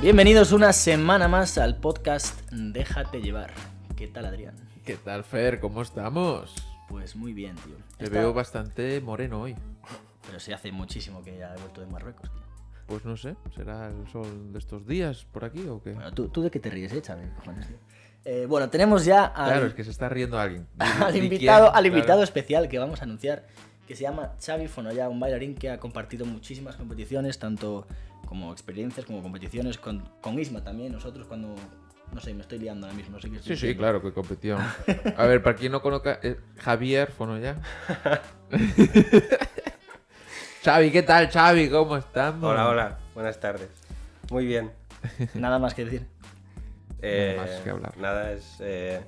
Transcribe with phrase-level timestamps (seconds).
[0.00, 3.50] Bienvenidos una semana más al podcast Déjate llevar.
[3.96, 4.54] ¿Qué tal, Adrián?
[4.84, 5.58] ¿Qué tal, Fer?
[5.60, 6.54] ¿Cómo estamos?
[6.88, 7.74] Pues muy bien, tío.
[7.96, 9.56] Te Esta- veo bastante moreno hoy.
[10.26, 12.42] Pero se hace muchísimo que ya he vuelto de Marruecos, tío.
[12.86, 15.92] Pues no sé, ¿será el sol de estos días por aquí o qué?
[15.92, 17.16] Bueno, ¿tú, tú de qué te ríes, eh, tío?
[18.24, 20.66] Eh, bueno, tenemos ya al, Claro, es que se está riendo alguien.
[20.78, 21.86] Al di invitado, quién, al claro.
[21.86, 23.46] invitado especial que vamos a anunciar,
[23.88, 27.86] que se llama Xavi Fonoya, un bailarín que ha compartido muchísimas competiciones, tanto
[28.26, 30.92] como experiencias como competiciones con, con Isma también.
[30.92, 31.54] Nosotros cuando...
[32.12, 33.16] No sé, me estoy liando ahora mismo.
[33.16, 34.60] No sé qué estoy Sí, sí, claro, que competición.
[35.16, 37.56] A ver, para quien no conozca, eh, Javier Fonoya.
[40.64, 41.70] Xavi, ¿qué tal, Xavi?
[41.70, 42.44] ¿Cómo estamos?
[42.44, 43.70] Hola, hola, buenas tardes.
[44.30, 44.70] Muy bien.
[45.34, 46.06] Nada más que decir.
[47.00, 47.96] Eh, más que hablar.
[47.96, 49.00] Nada, es eh,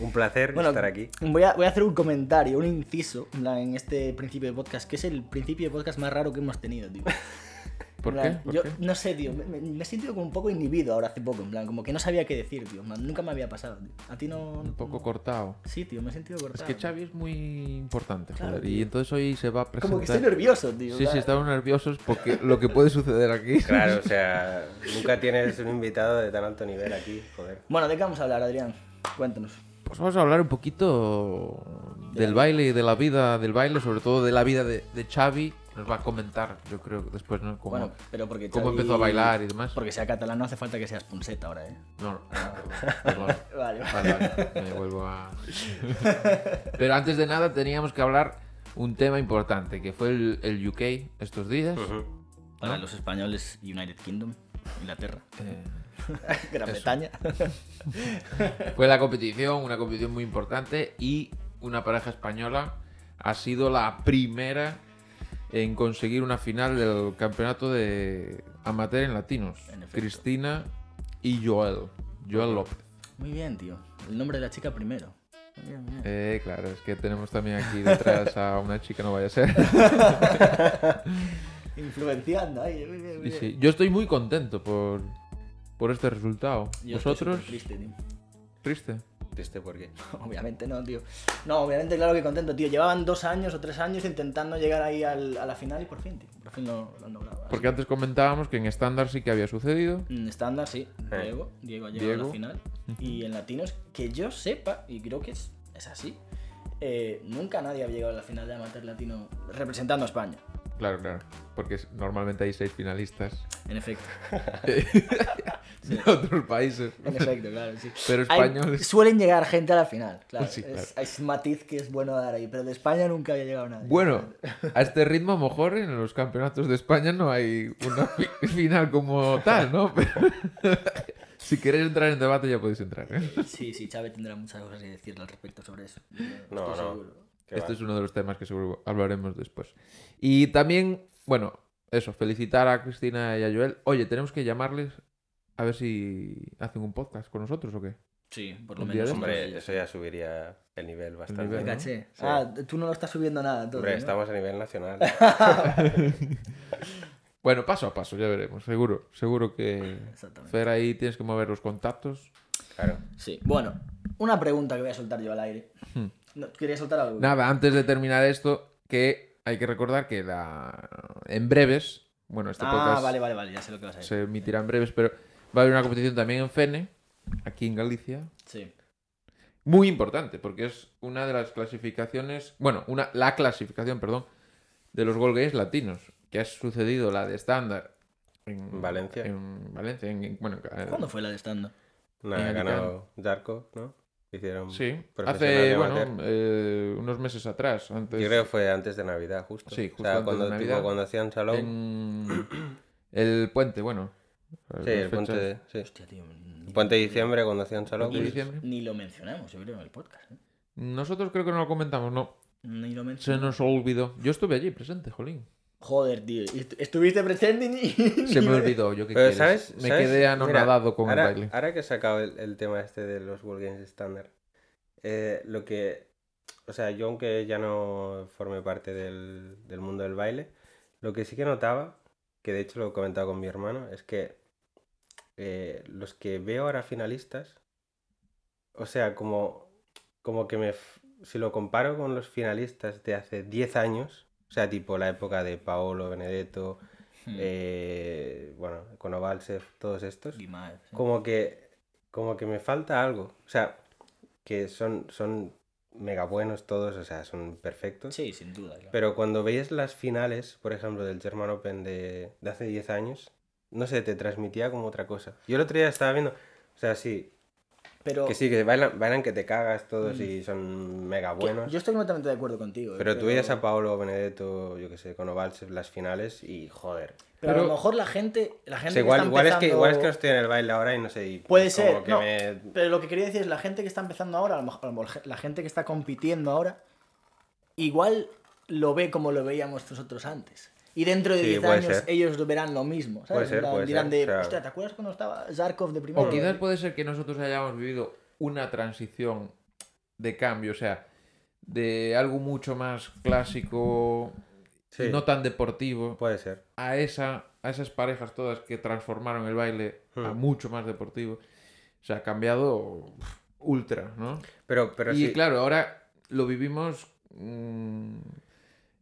[0.00, 1.08] un placer Bueno, estar aquí.
[1.20, 4.96] Voy a, voy a hacer un comentario, un inciso en, este principio de podcast, que
[4.96, 7.02] es el principio de podcast más raro que hemos tenido, tío.
[8.00, 8.20] ¿Por qué?
[8.22, 8.70] plan, ¿Por yo qué?
[8.78, 11.42] no sé, tío, me, me- me he sentido como un poco inhibido ahora hace poco,
[11.42, 12.82] en plan, como que no sabía qué decir, tío.
[12.82, 13.90] nunca me había pasado, tío.
[14.08, 14.52] A ti no...
[14.52, 15.56] Un poco cortado.
[15.66, 16.66] Sí, tío, me he sentido Es cortado.
[16.66, 17.32] que Xavi es muy
[17.76, 18.62] importante, Claro, joder.
[18.62, 18.70] tío.
[18.78, 19.90] Y entonces hoy se va a presentar.
[19.90, 20.96] Como que estoy nervioso, tío.
[20.96, 23.58] Sí, sí, estamos nerviosos porque lo que puede suceder aquí.
[23.66, 27.58] Claro, o sea, nunca tienes un invitado de tan alto nivel aquí, joder.
[27.68, 28.74] Bueno, ¿de qué vamos a hablar, Adrián?
[29.18, 29.52] Cuéntanos.
[29.90, 31.62] Pues vamos a hablar un poquito
[32.12, 35.04] del baile y de la vida del baile, sobre todo de la vida de, de
[35.04, 35.52] Xavi.
[35.76, 37.58] Nos va a comentar, yo creo, después, ¿no?
[37.58, 39.72] Cómo, Bueno, pero porque cómo Xavi- empezó a bailar y demás.
[39.74, 41.76] Porque sea catalán no hace falta que seas punset ahora, ¿eh?
[42.00, 42.20] No, no,
[43.02, 43.26] perdón.
[43.56, 45.30] Vale, Vale, vale, me vuelvo a...
[46.78, 48.38] Pero antes de nada teníamos que hablar
[48.76, 50.80] un tema importante, que fue el, el UK
[51.18, 51.76] estos días.
[52.60, 54.34] Para los españoles, United Kingdom,
[54.82, 55.64] Inglaterra, Eh,
[56.52, 56.70] Gran.
[56.70, 57.10] Bretaña.
[58.76, 61.30] Fue la competición, una competición muy importante y
[61.60, 62.74] una pareja española
[63.18, 64.76] ha sido la primera
[65.52, 69.58] en conseguir una final del campeonato de amateur en latinos.
[69.72, 69.80] En.
[69.92, 70.64] Cristina
[71.22, 71.88] y Joel.
[72.30, 72.78] Joel López.
[73.18, 73.76] Muy bien, tío.
[74.08, 75.12] El nombre de la chica primero.
[75.56, 76.02] Muy bien, muy bien.
[76.04, 79.48] Eh, claro, es que tenemos también aquí detrás a una chica, no vaya a ser.
[81.76, 83.56] Influenciando ahí, muy bien, Sí, sí.
[83.60, 85.02] Yo estoy muy contento por,
[85.80, 86.68] por este resultado.
[86.84, 87.40] Yo ¿Vosotros?
[87.46, 87.88] triste, tío.
[88.62, 88.96] Triste.
[89.34, 89.88] Triste porque.
[90.20, 91.00] Obviamente no, tío.
[91.46, 92.68] No, obviamente, claro que contento, tío.
[92.68, 96.02] Llevaban dos años o tres años intentando llegar ahí al- a la final y por
[96.02, 96.28] fin, tío.
[96.44, 97.46] Por fin lo, lo han logrado.
[97.48, 100.02] Porque antes comentábamos que en estándar sí que había sucedido.
[100.10, 100.86] En estándar, sí.
[101.10, 101.20] Eh.
[101.22, 101.50] Diego.
[101.62, 102.60] Diego ha llegado a la final.
[102.98, 106.16] Y en latinos, que yo sepa, y creo que es, es así,
[106.80, 110.36] eh, nunca nadie había llegado a la final de amateur latino representando a España.
[110.80, 111.18] Claro, claro.
[111.54, 114.02] Porque normalmente hay seis finalistas En efecto.
[115.82, 116.92] de otros países.
[117.04, 117.90] En efecto, claro, sí.
[118.06, 118.86] Pero Hay- españoles.
[118.86, 120.46] suelen llegar gente a la final, claro.
[120.46, 120.78] Sí, claro.
[120.80, 123.86] Es, es matiz que es bueno dar ahí, pero de España nunca había llegado nadie.
[123.88, 124.24] Bueno,
[124.74, 128.46] a este ritmo a lo mejor en los campeonatos de España no hay una fi-
[128.48, 129.94] final como tal, ¿no?
[129.94, 130.10] Pero
[131.38, 133.06] si queréis entrar en debate ya podéis entrar.
[133.10, 133.30] ¿eh?
[133.46, 136.00] Sí, sí, Chávez tendrá muchas cosas que decir al respecto sobre eso.
[136.10, 136.76] No, Estoy no.
[136.76, 137.19] seguro.
[137.50, 137.74] Este va.
[137.74, 139.74] es uno de los temas que seguro hablaremos después.
[140.20, 141.58] Y también, bueno,
[141.90, 143.78] eso, felicitar a Cristina y a Joel.
[143.84, 144.92] Oye, tenemos que llamarles
[145.56, 147.96] a ver si hacen un podcast con nosotros o qué.
[148.30, 149.10] Sí, por lo menos.
[149.10, 151.42] Hombre, eso ya subiría el nivel bastante.
[151.42, 151.66] nivel, ¿no?
[151.66, 152.08] caché.
[152.12, 152.22] Sí.
[152.24, 153.78] Ah, tú no lo estás subiendo nada, entonces.
[153.78, 153.98] Hombre, ¿no?
[153.98, 154.98] estamos a nivel nacional.
[157.42, 158.64] Bueno, paso a paso, ya veremos.
[158.64, 159.98] Seguro, seguro que.
[160.50, 162.30] Fer ahí tienes que mover los contactos.
[162.76, 162.98] Claro.
[163.16, 163.40] Sí.
[163.44, 163.74] Bueno,
[164.18, 165.72] una pregunta que voy a soltar yo al aire.
[165.94, 166.06] Hmm.
[166.34, 167.18] No, ¿Querías soltar algo?
[167.20, 170.88] Nada, antes de terminar esto, que hay que recordar que la...
[171.26, 173.98] en breves, bueno, este ah, podcast vale, vale, vale, ya sé lo que vas a
[173.98, 174.16] decir.
[174.16, 175.10] se emitirá en breves, pero
[175.56, 176.88] va a haber una competición también en Fene,
[177.44, 178.72] aquí en Galicia, Sí.
[179.64, 184.26] muy importante, porque es una de las clasificaciones, bueno, una, la clasificación, perdón,
[184.92, 185.98] de los Gold Games latinos,
[186.30, 187.94] que ha sucedido la de estándar
[188.46, 189.24] en Valencia.
[189.24, 191.40] En Valencia, en, en- bueno, en- ¿Cuándo fue la de ha
[192.22, 192.52] Alicante.
[192.52, 193.94] ganado Darko, ¿no?
[194.32, 194.70] Hicieron.
[194.70, 194.96] Sí,
[195.26, 198.20] hace, bueno, eh, unos meses atrás, antes...
[198.20, 199.74] Yo creo que fue antes de Navidad, justo.
[199.74, 200.82] Sí, justo o sea, antes cuando, de tipo, Navidad.
[200.84, 201.58] cuando hacían salón.
[201.58, 202.46] en
[203.12, 204.10] el puente, bueno.
[204.84, 205.58] Sí, el puente de.
[205.66, 205.78] Sí.
[205.78, 206.24] Hostia, tío.
[206.24, 208.12] El Ni, puente de diciembre cuando hacían salón.
[208.12, 208.60] diciembre.
[208.62, 210.30] ni lo mencionamos, yo creo, en el podcast.
[210.30, 210.36] ¿eh?
[210.76, 212.36] Nosotros creo que no lo comentamos, no.
[212.62, 213.58] Ni lo Se mencionamos.
[213.58, 214.14] nos olvidó.
[214.22, 215.44] Yo estuve allí presente, jolín.
[215.80, 216.42] Joder, tío.
[216.44, 217.90] est- Estuviste presente y ni.
[218.26, 219.36] Se me olvidó, yo qué Pero, quieres.
[219.36, 219.74] ¿sabes?
[219.76, 220.08] Me ¿sabes?
[220.08, 221.50] quedé anonadado Mira, con ahora, el baile.
[221.52, 224.28] Ahora que he sacado el, el tema este de los World Games Standard,
[225.02, 226.08] eh, lo que.
[226.66, 230.48] O sea, yo aunque ya no forme parte del, del mundo del baile,
[231.00, 231.98] lo que sí que notaba,
[232.42, 234.36] que de hecho lo he comentado con mi hermano, es que
[235.36, 237.56] eh, los que veo ahora finalistas,
[238.74, 239.68] o sea, como,
[240.22, 240.74] como que me.
[241.22, 245.42] Si lo comparo con los finalistas de hace 10 años, o sea, tipo la época
[245.44, 246.78] de Paolo Benedetto,
[247.26, 247.36] Hmm.
[247.38, 250.96] eh, bueno, Konovalsev, todos estos, Guimaraes, sí.
[250.96, 251.68] como que,
[252.10, 253.34] como que me falta algo.
[253.44, 253.76] O sea,
[254.42, 255.52] que son, son
[255.94, 258.14] mega buenos todos, o sea, son perfectos.
[258.14, 258.74] Sí, sin duda.
[258.76, 258.88] claro.
[258.90, 263.30] Pero cuando veías las finales, por ejemplo, del German Open de, de hace 10 años,
[263.70, 265.36] no sé, te transmitía como otra cosa.
[265.46, 267.34] Yo el otro día estaba viendo, o sea, sí,
[268.02, 271.38] Pero que sí, que bailan, bailan que te cagas todos y son mega Mm.
[271.38, 271.70] que- buenos.
[271.72, 272.94] yo estoy completamente de acuerdo contigo.
[272.94, 276.68] eh, Pero tú veías a Paolo Benedetto, yo que sé, con Ovalsev las finales y
[276.70, 277.14] joder.
[277.40, 279.54] Pero, a lo mejor la gente, la O gente sea, que igual, está igual, es
[279.56, 281.26] que, igual es que no estoy en el baile ahora y no sé.
[281.26, 283.88] y Puede ser, que no, me- pero lo que quería decir es la gente que
[283.88, 286.82] está empezando ahora, a lo mejor, a lo mejor la gente que está compitiendo ahora,
[287.76, 288.28] igual
[288.68, 290.70] lo ve como lo veíamos nosotros antes.
[290.94, 292.04] Y dentro de Sí, 10 puede años ser.
[292.08, 293.30] ellos lo verán lo mismo, ¿sabes?
[293.30, 295.46] Puede ser, En plan, puede dirán ser, de, o sea- hostia, ¿te acuerdas cuando estaba
[295.52, 296.26] Zarkov de primero?
[296.26, 299.50] O quizás puede ser que nosotros hayamos vivido una transición
[300.18, 301.06] de cambio, o sea,
[301.62, 304.32] de algo mucho más clásico
[304.90, 306.64] Sí, y no tan deportivo puede ser.
[306.76, 310.36] a esa a esas parejas todas que transformaron el baile a Hmm.
[310.38, 311.34] mucho más deportivo.
[311.34, 313.04] O sea, ha cambiado
[313.58, 314.40] ultra, ¿no?
[314.66, 318.16] Pero, pero y sí, claro, ahora lo vivimos mm,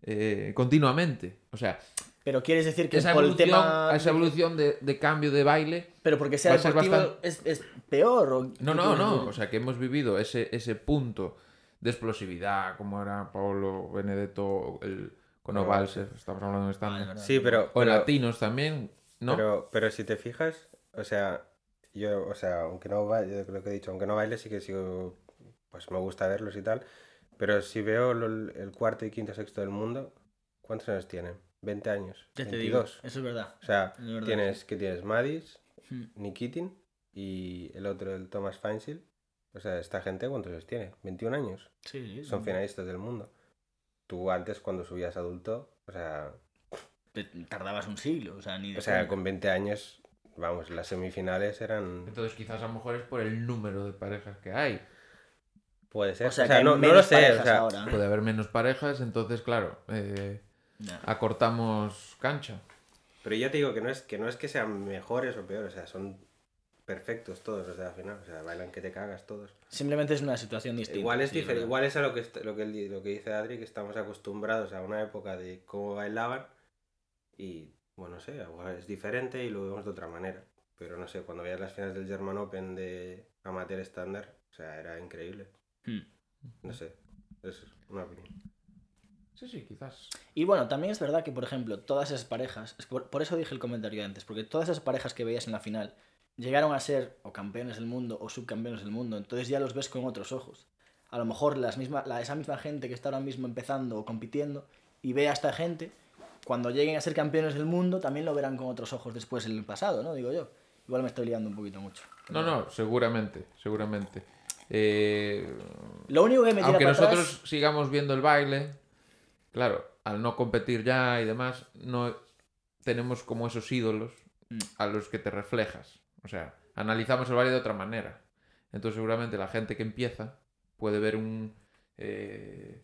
[0.02, 1.38] eh, continuamente.
[1.52, 1.78] O sea,
[2.24, 3.90] Pero quieres decir que esa por el evolución, tema...
[3.94, 8.32] esa evolución de, de cambio de baile Pero porque sea deportivo bastante- es, es peor.
[8.32, 9.24] ¿o qué No, no, no.
[9.26, 11.36] O sea, que hemos vivido ese, ese punto
[11.80, 15.12] de explosividad, como era Paolo Benedetto el,
[15.42, 17.00] con No, Ovalsev, estamos hablando de Ah, estándar.
[17.02, 17.22] es verdad.
[17.24, 18.90] sí, pero, o en pero, latinos también,
[19.20, 19.36] ¿no?
[19.36, 21.44] pero, pero si te fijas, o sea,
[21.94, 24.60] yo, o sea, aunque no baile, lo que he dicho, aunque no baile, sí que
[24.60, 25.16] sigo,
[25.70, 26.82] pues me gusta verlos y tal.
[27.38, 30.12] Pero si veo lo- el cuarto y quinto sexto del mundo,
[30.61, 31.35] ¿cuántos años tienen?
[31.62, 32.29] 20 años.
[32.35, 33.00] Ya te digo, 22.
[33.02, 33.55] eso es verdad.
[33.62, 35.58] O sea, verdad, tienes, que tienes Madis,
[35.90, 36.05] Hmm.
[36.17, 36.76] Nikitin
[37.14, 39.02] y el otro, el Thomas Feinsil.
[39.55, 40.93] O sea, esta gente, ¿cuántos años tiene?
[41.02, 41.70] 21 años.
[41.82, 42.44] Sí, sí, Son sí.
[42.44, 43.32] finalistas del mundo.
[44.06, 46.32] Tú antes, cuando subías adulto, o sea,
[47.12, 50.02] Te tardabas un siglo, o sea, ni de o sea con 20 años,
[50.37, 52.05] vamos, las semifinales eran...
[52.06, 54.81] Entonces quizás a lo mejor es por el número de parejas que hay.
[55.88, 56.26] Puede ser.
[56.26, 57.32] O sea, que no, no lo sé.
[57.32, 57.87] O sea, ahora.
[57.90, 60.40] Puede haber menos parejas, entonces claro, eh,
[61.05, 62.61] acortamos cancha.
[63.23, 65.73] pero ya te digo que no, es, que no es que sean mejores o peores,
[65.73, 66.19] o sea, son
[66.85, 69.55] perfectos todos, o sea, al final, o sea, bailan que te cagas todos.
[69.69, 70.99] Simplemente es una situación distinta.
[70.99, 73.58] Igual es sí, diferente, igual es a lo que, lo, que, lo que dice Adri,
[73.58, 76.46] que estamos acostumbrados a una época de cómo bailaban
[77.37, 80.43] y, bueno, no sé, igual es diferente y lo vemos de otra manera.
[80.79, 84.79] Pero no sé, cuando veías las finales del German Open de amateur estándar, o sea,
[84.81, 85.49] era increíble.
[85.84, 86.00] Hmm.
[86.62, 86.94] No sé,
[87.42, 88.26] es una opinión.
[89.34, 90.08] Sí, sí, quizás.
[90.34, 93.22] Y bueno, también es verdad que, por ejemplo, todas esas parejas, es que por, por
[93.22, 95.94] eso dije el comentario antes, porque todas esas parejas que veías en la final
[96.36, 99.88] llegaron a ser o campeones del mundo o subcampeones del mundo, entonces ya los ves
[99.88, 100.66] con otros ojos.
[101.10, 104.04] A lo mejor las misma, la, esa misma gente que está ahora mismo empezando o
[104.04, 104.66] compitiendo
[105.02, 105.92] y ve a esta gente,
[106.44, 109.52] cuando lleguen a ser campeones del mundo, también lo verán con otros ojos después en
[109.52, 110.14] el pasado, ¿no?
[110.14, 110.50] Digo yo.
[110.86, 112.02] Igual me estoy liando un poquito mucho.
[112.31, 114.24] No, no, seguramente, seguramente.
[114.70, 115.49] Eh,
[116.09, 118.73] Lo único que me tira aunque para nosotros atrás- sigamos viendo el baile,
[119.53, 122.17] claro, al no competir ya y demás, no
[122.85, 124.12] tenemos como esos ídolos
[124.50, 124.59] Mm.
[124.79, 126.00] a los que te reflejas.
[126.25, 128.22] O sea, analizamos el baile de otra manera.
[128.72, 130.39] Entonces seguramente la gente que empieza
[130.79, 131.55] puede ver un,
[131.98, 132.82] eh,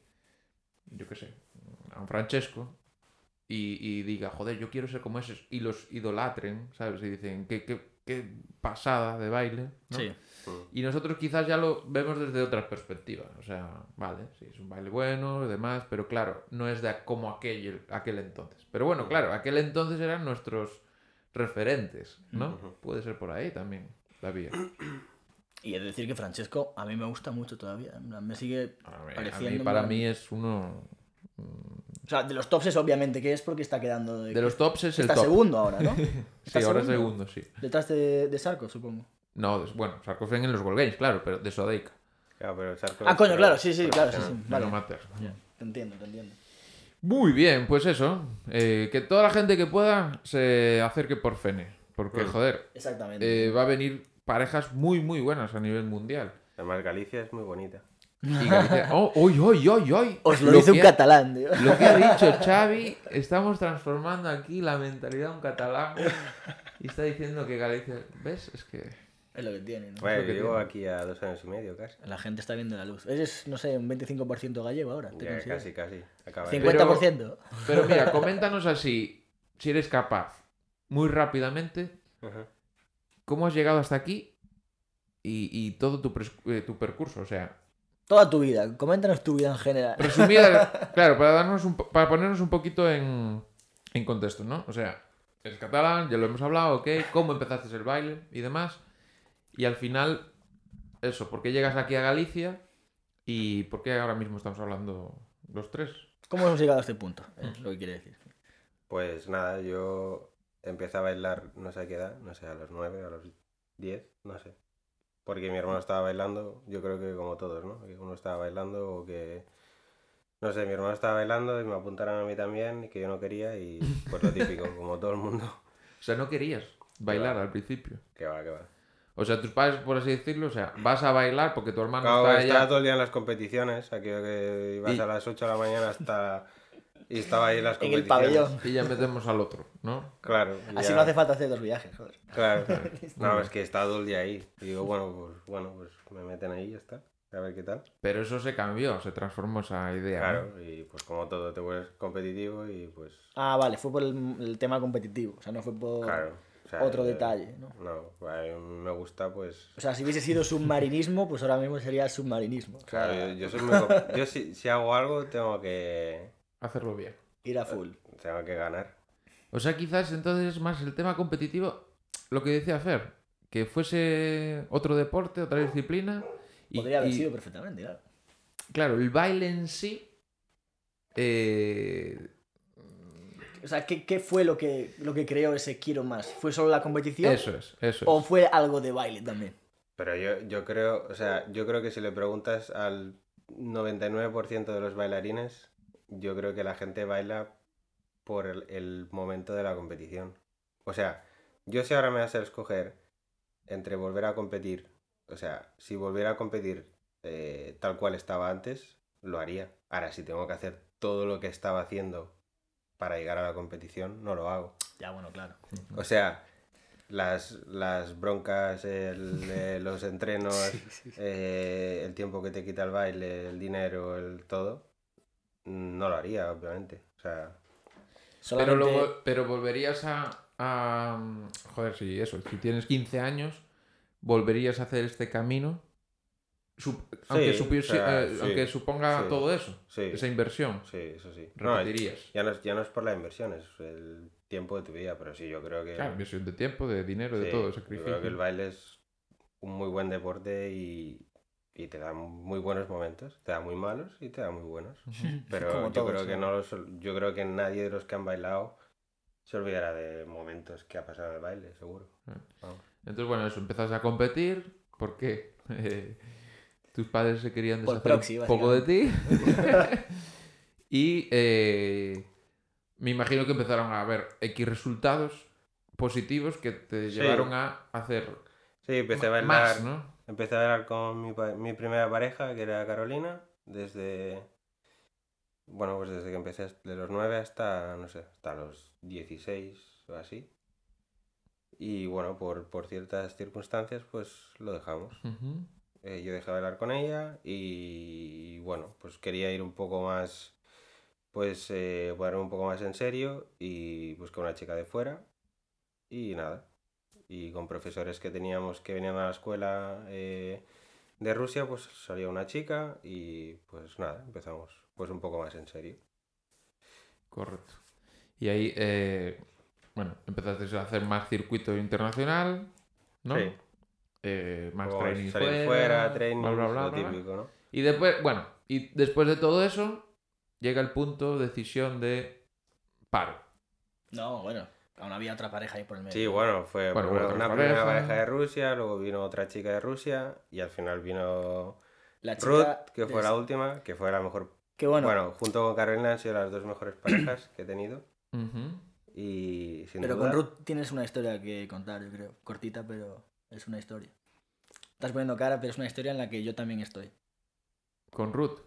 [0.91, 1.35] yo qué sé,
[1.95, 2.77] a un Francesco
[3.49, 7.03] y, y diga, joder, yo quiero ser como esos, y los idolatren, ¿sabes?
[7.03, 9.99] Y dicen, qué, qué, qué pasada de baile, ¿no?
[9.99, 10.13] Sí.
[10.73, 13.25] Y nosotros quizás ya lo vemos desde otra perspectiva.
[13.39, 16.95] O sea, vale, sí, es un baile bueno y demás, pero claro, no es de
[17.05, 18.67] como aquel, aquel entonces.
[18.71, 20.83] Pero bueno, claro, aquel entonces eran nuestros
[21.33, 22.57] referentes, ¿no?
[22.81, 23.89] Puede ser por ahí también,
[24.21, 24.51] la vía.
[25.63, 27.99] Y he de decir que Francesco a mí me gusta mucho todavía.
[28.01, 29.65] Me sigue A mí- a mí- pareciendo.
[29.65, 30.83] para muy- mí es uno...
[31.39, 34.25] O sea, de los tops es obviamente que es porque está quedando.
[34.25, 35.25] De los tops es el está top.
[35.25, 35.95] segundo ahora, ¿no?
[35.97, 36.03] Sí,
[36.45, 37.25] está ahora es segundo.
[37.27, 37.43] segundo, sí.
[37.63, 39.07] Detrás de, de Sarko, supongo.
[39.35, 41.91] No, bueno, Sarkozy en los Goal Games, claro, pero de Sodeika.
[42.39, 44.35] Claro, pero Sarko Ah, coño, claro, sí, sí, claro, sí, sí.
[44.49, 44.67] Vale.
[45.59, 46.35] Te entiendo, te entiendo.
[47.03, 48.23] Muy bien, pues eso.
[48.51, 51.69] eh, que toda la gente que pueda se acerque por Fene.
[51.97, 53.47] Porque, joder, Exactamente.
[53.47, 56.33] eh, va a venir parejas muy, muy buenas a nivel mundial.
[56.57, 57.79] Además, Galicia es muy bonita.
[58.23, 58.89] Y Galicia...
[58.93, 60.21] ¡Oh, uy, uy, uy, uy!
[60.23, 61.49] Os lo, dice un ha- catalán, tío.
[61.63, 65.95] Lo que ha dicho Xavi, estamos transformando aquí la mentalidad de un catalán.
[66.81, 67.95] Y está diciendo que Galicia...
[68.25, 68.51] ¿Ves?
[68.55, 68.91] Es que...
[69.35, 70.01] Es lo que tiene, ¿no?
[70.01, 70.65] Bueno, lo que llevo tiene.
[70.65, 71.97] aquí a dos años y medio casi.
[72.05, 73.05] La gente está viendo la luz.
[73.07, 75.11] Eres, no sé, un 25% gallego ahora.
[75.11, 76.03] ¿te Ya, casi, casi.
[76.25, 77.37] Acaba de- 50%.
[77.67, 79.27] Pero mira, coméntanos así,
[79.59, 80.45] si eres capaz,
[80.89, 81.99] muy rápidamente,
[83.25, 84.37] cómo has llegado hasta aquí
[85.23, 86.15] y, y todo tu,
[86.47, 87.21] eh, tu percurso.
[87.21, 87.57] O sea,
[88.07, 88.77] Toda tu vida.
[88.77, 89.97] Coméntanos tu vida en general.
[89.99, 93.43] resumida, claro, para, darnos un, para ponernos un poquito en,
[93.95, 94.63] en contexto, ¿no?
[94.69, 95.03] O sea,
[95.43, 98.79] es catalán, ya lo hemos hablado, ok, cómo empezaste el baile y demás.
[99.57, 100.33] Y al final,
[101.03, 102.61] eso, ¿por qué llegas aquí a Galicia?
[103.27, 105.19] ¿Y por qué ahora mismo estamos hablando
[105.53, 105.91] los tres?
[106.29, 107.25] ¿Cómo hemos llegado a este punto?
[107.37, 108.17] Es lo que quiere decir.
[108.89, 110.31] Pues nada, yo
[110.63, 113.23] empecé a bailar no sé a qué edad, no sé, a los 9, a los
[113.79, 114.55] 10, no sé.
[115.25, 117.81] Porque mi hermano estaba bailando, yo creo que como todos, ¿no?
[117.87, 119.45] Que uno estaba bailando o que...
[120.41, 123.09] No sé, mi hermano estaba bailando y me apuntaron a mí también y que yo
[123.09, 123.79] no quería y
[124.11, 125.45] pues lo típico, como todo el mundo.
[125.99, 126.63] O sea, no querías
[126.99, 127.99] bailar al principio.
[128.15, 128.69] Que va, que va.
[129.17, 132.03] O sea, tus padres, por así decirlo, o sea, vas a bailar porque tu hermano
[132.03, 132.69] Claro, está estaba allá.
[132.69, 135.57] todo el día en las competiciones, aquello que ibas Y- a las 8 de la
[135.59, 136.47] mañana hasta...
[137.09, 138.49] Y estaba ahí en las En el competiciones.
[138.49, 138.61] pabellón.
[138.65, 140.15] Y ya metemos al otro, ¿no?
[140.23, 140.57] Claro.
[140.75, 142.19] Así no hace falta hacer dos viajes, joder.
[142.33, 142.65] Claro.
[143.17, 144.45] No, es que estaba todo el día ahí.
[144.61, 147.03] Y digo, bueno, pues bueno, pues me meten ahí y ya está.
[147.33, 147.85] A ver qué tal.
[148.01, 150.21] Pero eso se cambió, se transformó esa idea.
[150.21, 150.41] ¿no?
[150.51, 153.13] Claro, y pues como todo te vuelves competitivo y pues...
[153.37, 155.35] Ah, vale, fue por el, el tema competitivo.
[155.39, 156.33] O sea, no fue por Claro.
[156.79, 157.69] Sea, otro eh, detalle, ¿no?
[157.81, 159.73] No, a mí me gusta pues...
[159.77, 162.77] O sea, si hubiese sido submarinismo, pues ahora mismo sería submarinismo.
[162.79, 163.75] O sea, Claro, yo, yo soy muy...
[164.17, 166.31] Yo si, si hago algo tengo que...
[166.61, 167.15] Hacerlo bien.
[167.45, 167.91] ir a full.
[168.23, 168.95] Tengo que ganar.
[169.51, 171.85] O sea, quizás entonces es más el tema competitivo,
[172.31, 173.13] lo que decía Fer,
[173.51, 176.25] que fuese otro deporte, otra disciplina.
[176.71, 178.01] y- Podría haber y, sido perfectamente, claro.
[178.73, 180.11] Claro, el baile en sí.
[181.17, 182.19] eh,
[183.65, 186.27] O sea, ¿qué, qué fue lo que, lo que creó ese quiero más?
[186.27, 187.33] ¿Fue solo la competición?
[187.33, 188.27] eso es, eso ¿O es.
[188.27, 189.55] fue algo de baile también?
[189.97, 193.15] Pero yo, yo creo, o sea, yo creo que si le preguntas al
[193.49, 195.71] 99% de los bailarines,
[196.09, 197.55] yo creo que la gente baila
[198.25, 200.37] por el, el momento de la competición.
[200.85, 201.25] O sea,
[201.67, 202.95] yo si ahora me hace escoger
[203.67, 204.91] entre volver a competir,
[205.29, 206.93] o sea, si volviera a competir
[207.23, 209.73] eh, tal cual estaba antes, lo haría.
[209.89, 212.34] Ahora, si tengo que hacer todo lo que estaba haciendo
[212.99, 214.75] para llegar a la competición, no lo hago.
[214.99, 215.55] Ya, bueno, claro.
[215.97, 216.45] O sea,
[217.09, 220.55] las, las broncas, el, eh, los entrenos,
[221.19, 224.87] eh, el tiempo que te quita el baile, el dinero, el todo,
[225.65, 227.03] no lo haría, obviamente.
[227.17, 227.57] O sea,
[228.57, 231.19] Pero, luego, pero volverías a, a-
[231.75, 232.41] Joder, sí, eso.
[232.49, 233.55] Si tienes 15 años,
[234.21, 235.81] volverías a hacer este camino.
[236.85, 239.29] Sup- aunque, Sí, supiese- o sea, eh, sí, aunque suponga sí.
[239.29, 241.49] todo eso, sí, esa inversión, sí, eso sí.
[241.57, 242.33] No, repetirías.
[242.33, 245.17] ya, no es, ya no es por la inversión, es el tiempo de tu vida,
[245.19, 245.95] pero sí, yo creo que...
[245.95, 248.05] Claro, inversión de tiempo, de dinero, de todo, yo sacrificio.
[248.05, 249.01] creo que el baile es
[249.61, 251.27] un muy buen deporte y,
[251.75, 254.99] y te da muy buenos momentos, te da muy malos y te da muy buenos.
[255.51, 256.53] Pero Como yo todos, creo que ¿no?
[256.53, 258.77] los, yo creo que nadie de los que han bailado
[259.43, 262.09] se olvidará de momentos que ha pasado en el baile, seguro.
[262.27, 262.37] Ah.
[262.63, 262.83] Vamos.
[263.01, 264.83] Entonces, bueno, eso, empezas a competir.
[264.99, 265.55] ¿Por qué?
[266.95, 269.13] Tus padres se querían deshacer proxy, un poco de ti.
[270.89, 272.25] y eh,
[272.99, 275.47] me imagino que empezaron a haber X resultados
[275.97, 277.17] positivos que te Sí.
[277.21, 278.29] llevaron a hacer
[278.83, 280.05] Sí, empecé a bailar, más, ¿no?
[280.27, 284.43] empecé a bailar con mi, mi primera pareja, que era Carolina, desde,
[285.67, 290.15] bueno, pues desde que empecé de los 9 hasta, no sé, hasta los 16 o
[290.15, 290.51] así.
[291.79, 295.19] Y bueno, por, por ciertas circunstancias, pues lo dejamos.
[296.05, 300.55] Eh, yo dejé de bailar con ella y bueno, pues quería ir un poco más,
[301.33, 305.25] pues eh, ponerme un poco más en serio y busqué una chica de fuera
[306.11, 306.67] y nada.
[307.27, 310.63] Y con profesores que teníamos que venían a la escuela eh,
[311.21, 315.67] de Rusia, pues salía una chica y pues nada, empezamos pues un poco más en
[315.67, 315.97] serio.
[317.31, 317.75] Correcto.
[318.39, 319.41] Y ahí, eh,
[319.95, 322.69] bueno, empezaste a hacer más circuito internacional,
[323.23, 323.37] ¿no?
[323.37, 323.53] Sí.
[324.27, 327.11] Eh, más Luego training salir fuera, fuera, training, bla, bla, bla, lo bla, bla.
[327.11, 327.51] típico, ¿no?
[327.73, 330.07] Y después, bueno, y después de todo eso,
[330.61, 332.43] llega el punto, decisión de
[333.11, 333.39] paro.
[334.13, 334.67] No, bueno,
[334.97, 336.13] aún había otra pareja ahí por el medio.
[336.15, 337.85] Sí, bueno, fue Bueno, una, otra primera pareja.
[337.85, 341.81] pareja de Rusia, luego vino otra chica de Rusia y al final vino
[342.23, 344.55] La chica Ruth, que fue de- la última, que fue la mejor.
[344.77, 348.05] Que bueno, Bueno, junto con Carolina han sido las dos mejores parejas que he tenido.
[348.33, 348.71] Ujú.
[349.15, 352.35] Y sin pero duda, con Ruth tienes una historia que contar, yo creo.
[352.43, 353.23] Cortita, pero
[353.55, 354.11] es una historia.
[354.95, 357.11] Estás poniendo cara, pero es una historia en la que yo también estoy.
[358.11, 358.59] Con Ruth.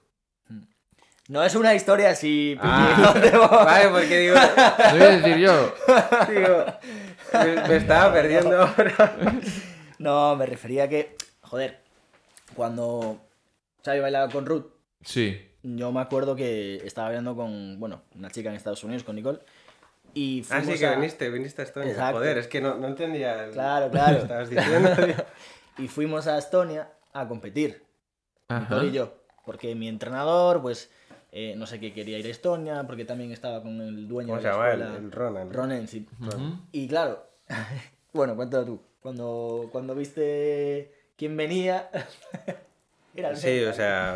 [1.29, 2.56] No es una historia así...
[2.62, 3.13] Ah,
[3.65, 5.74] Vale, porque digo, Te voy a decir yo.
[6.29, 6.65] digo,
[7.34, 9.39] me, me estaba perdiendo ahora.
[10.00, 11.82] No, me refería a que, joder,
[12.56, 13.20] cuando
[13.84, 14.67] Xavi bailaba con Ruth,
[15.03, 15.38] Sí.
[15.63, 19.39] yo me acuerdo que estaba hablando con, bueno, una chica en Estados Unidos, con Nicole,
[20.20, 21.92] y Ah, fuimos sí, que a- viniste, viniste a Estonia.
[21.92, 22.18] Exacto.
[22.20, 24.18] Joder, es que no, no entendía el- Claro, lo que claro.
[24.18, 24.90] estabas diciendo.
[25.78, 27.84] y fuimos a Estonia a competir,
[28.50, 28.84] Ajá.
[28.84, 29.14] Y yo,
[29.46, 30.90] porque mi entrenador, pues,
[31.32, 34.38] eh, no sé qué quería ir a Estonia, porque también estaba con el dueño ¿Cómo
[34.42, 34.72] de la llama?
[34.72, 34.98] El, escuela.
[34.98, 35.54] el Ronan.
[35.54, 36.08] Ronen, sí.
[36.20, 36.60] Ujú.
[36.72, 37.28] Y claro,
[38.14, 38.82] bueno, cuéntalo tú.
[39.02, 41.90] Cuando, cuando viste quién venía,
[43.16, 44.16] era el Sí, o sea,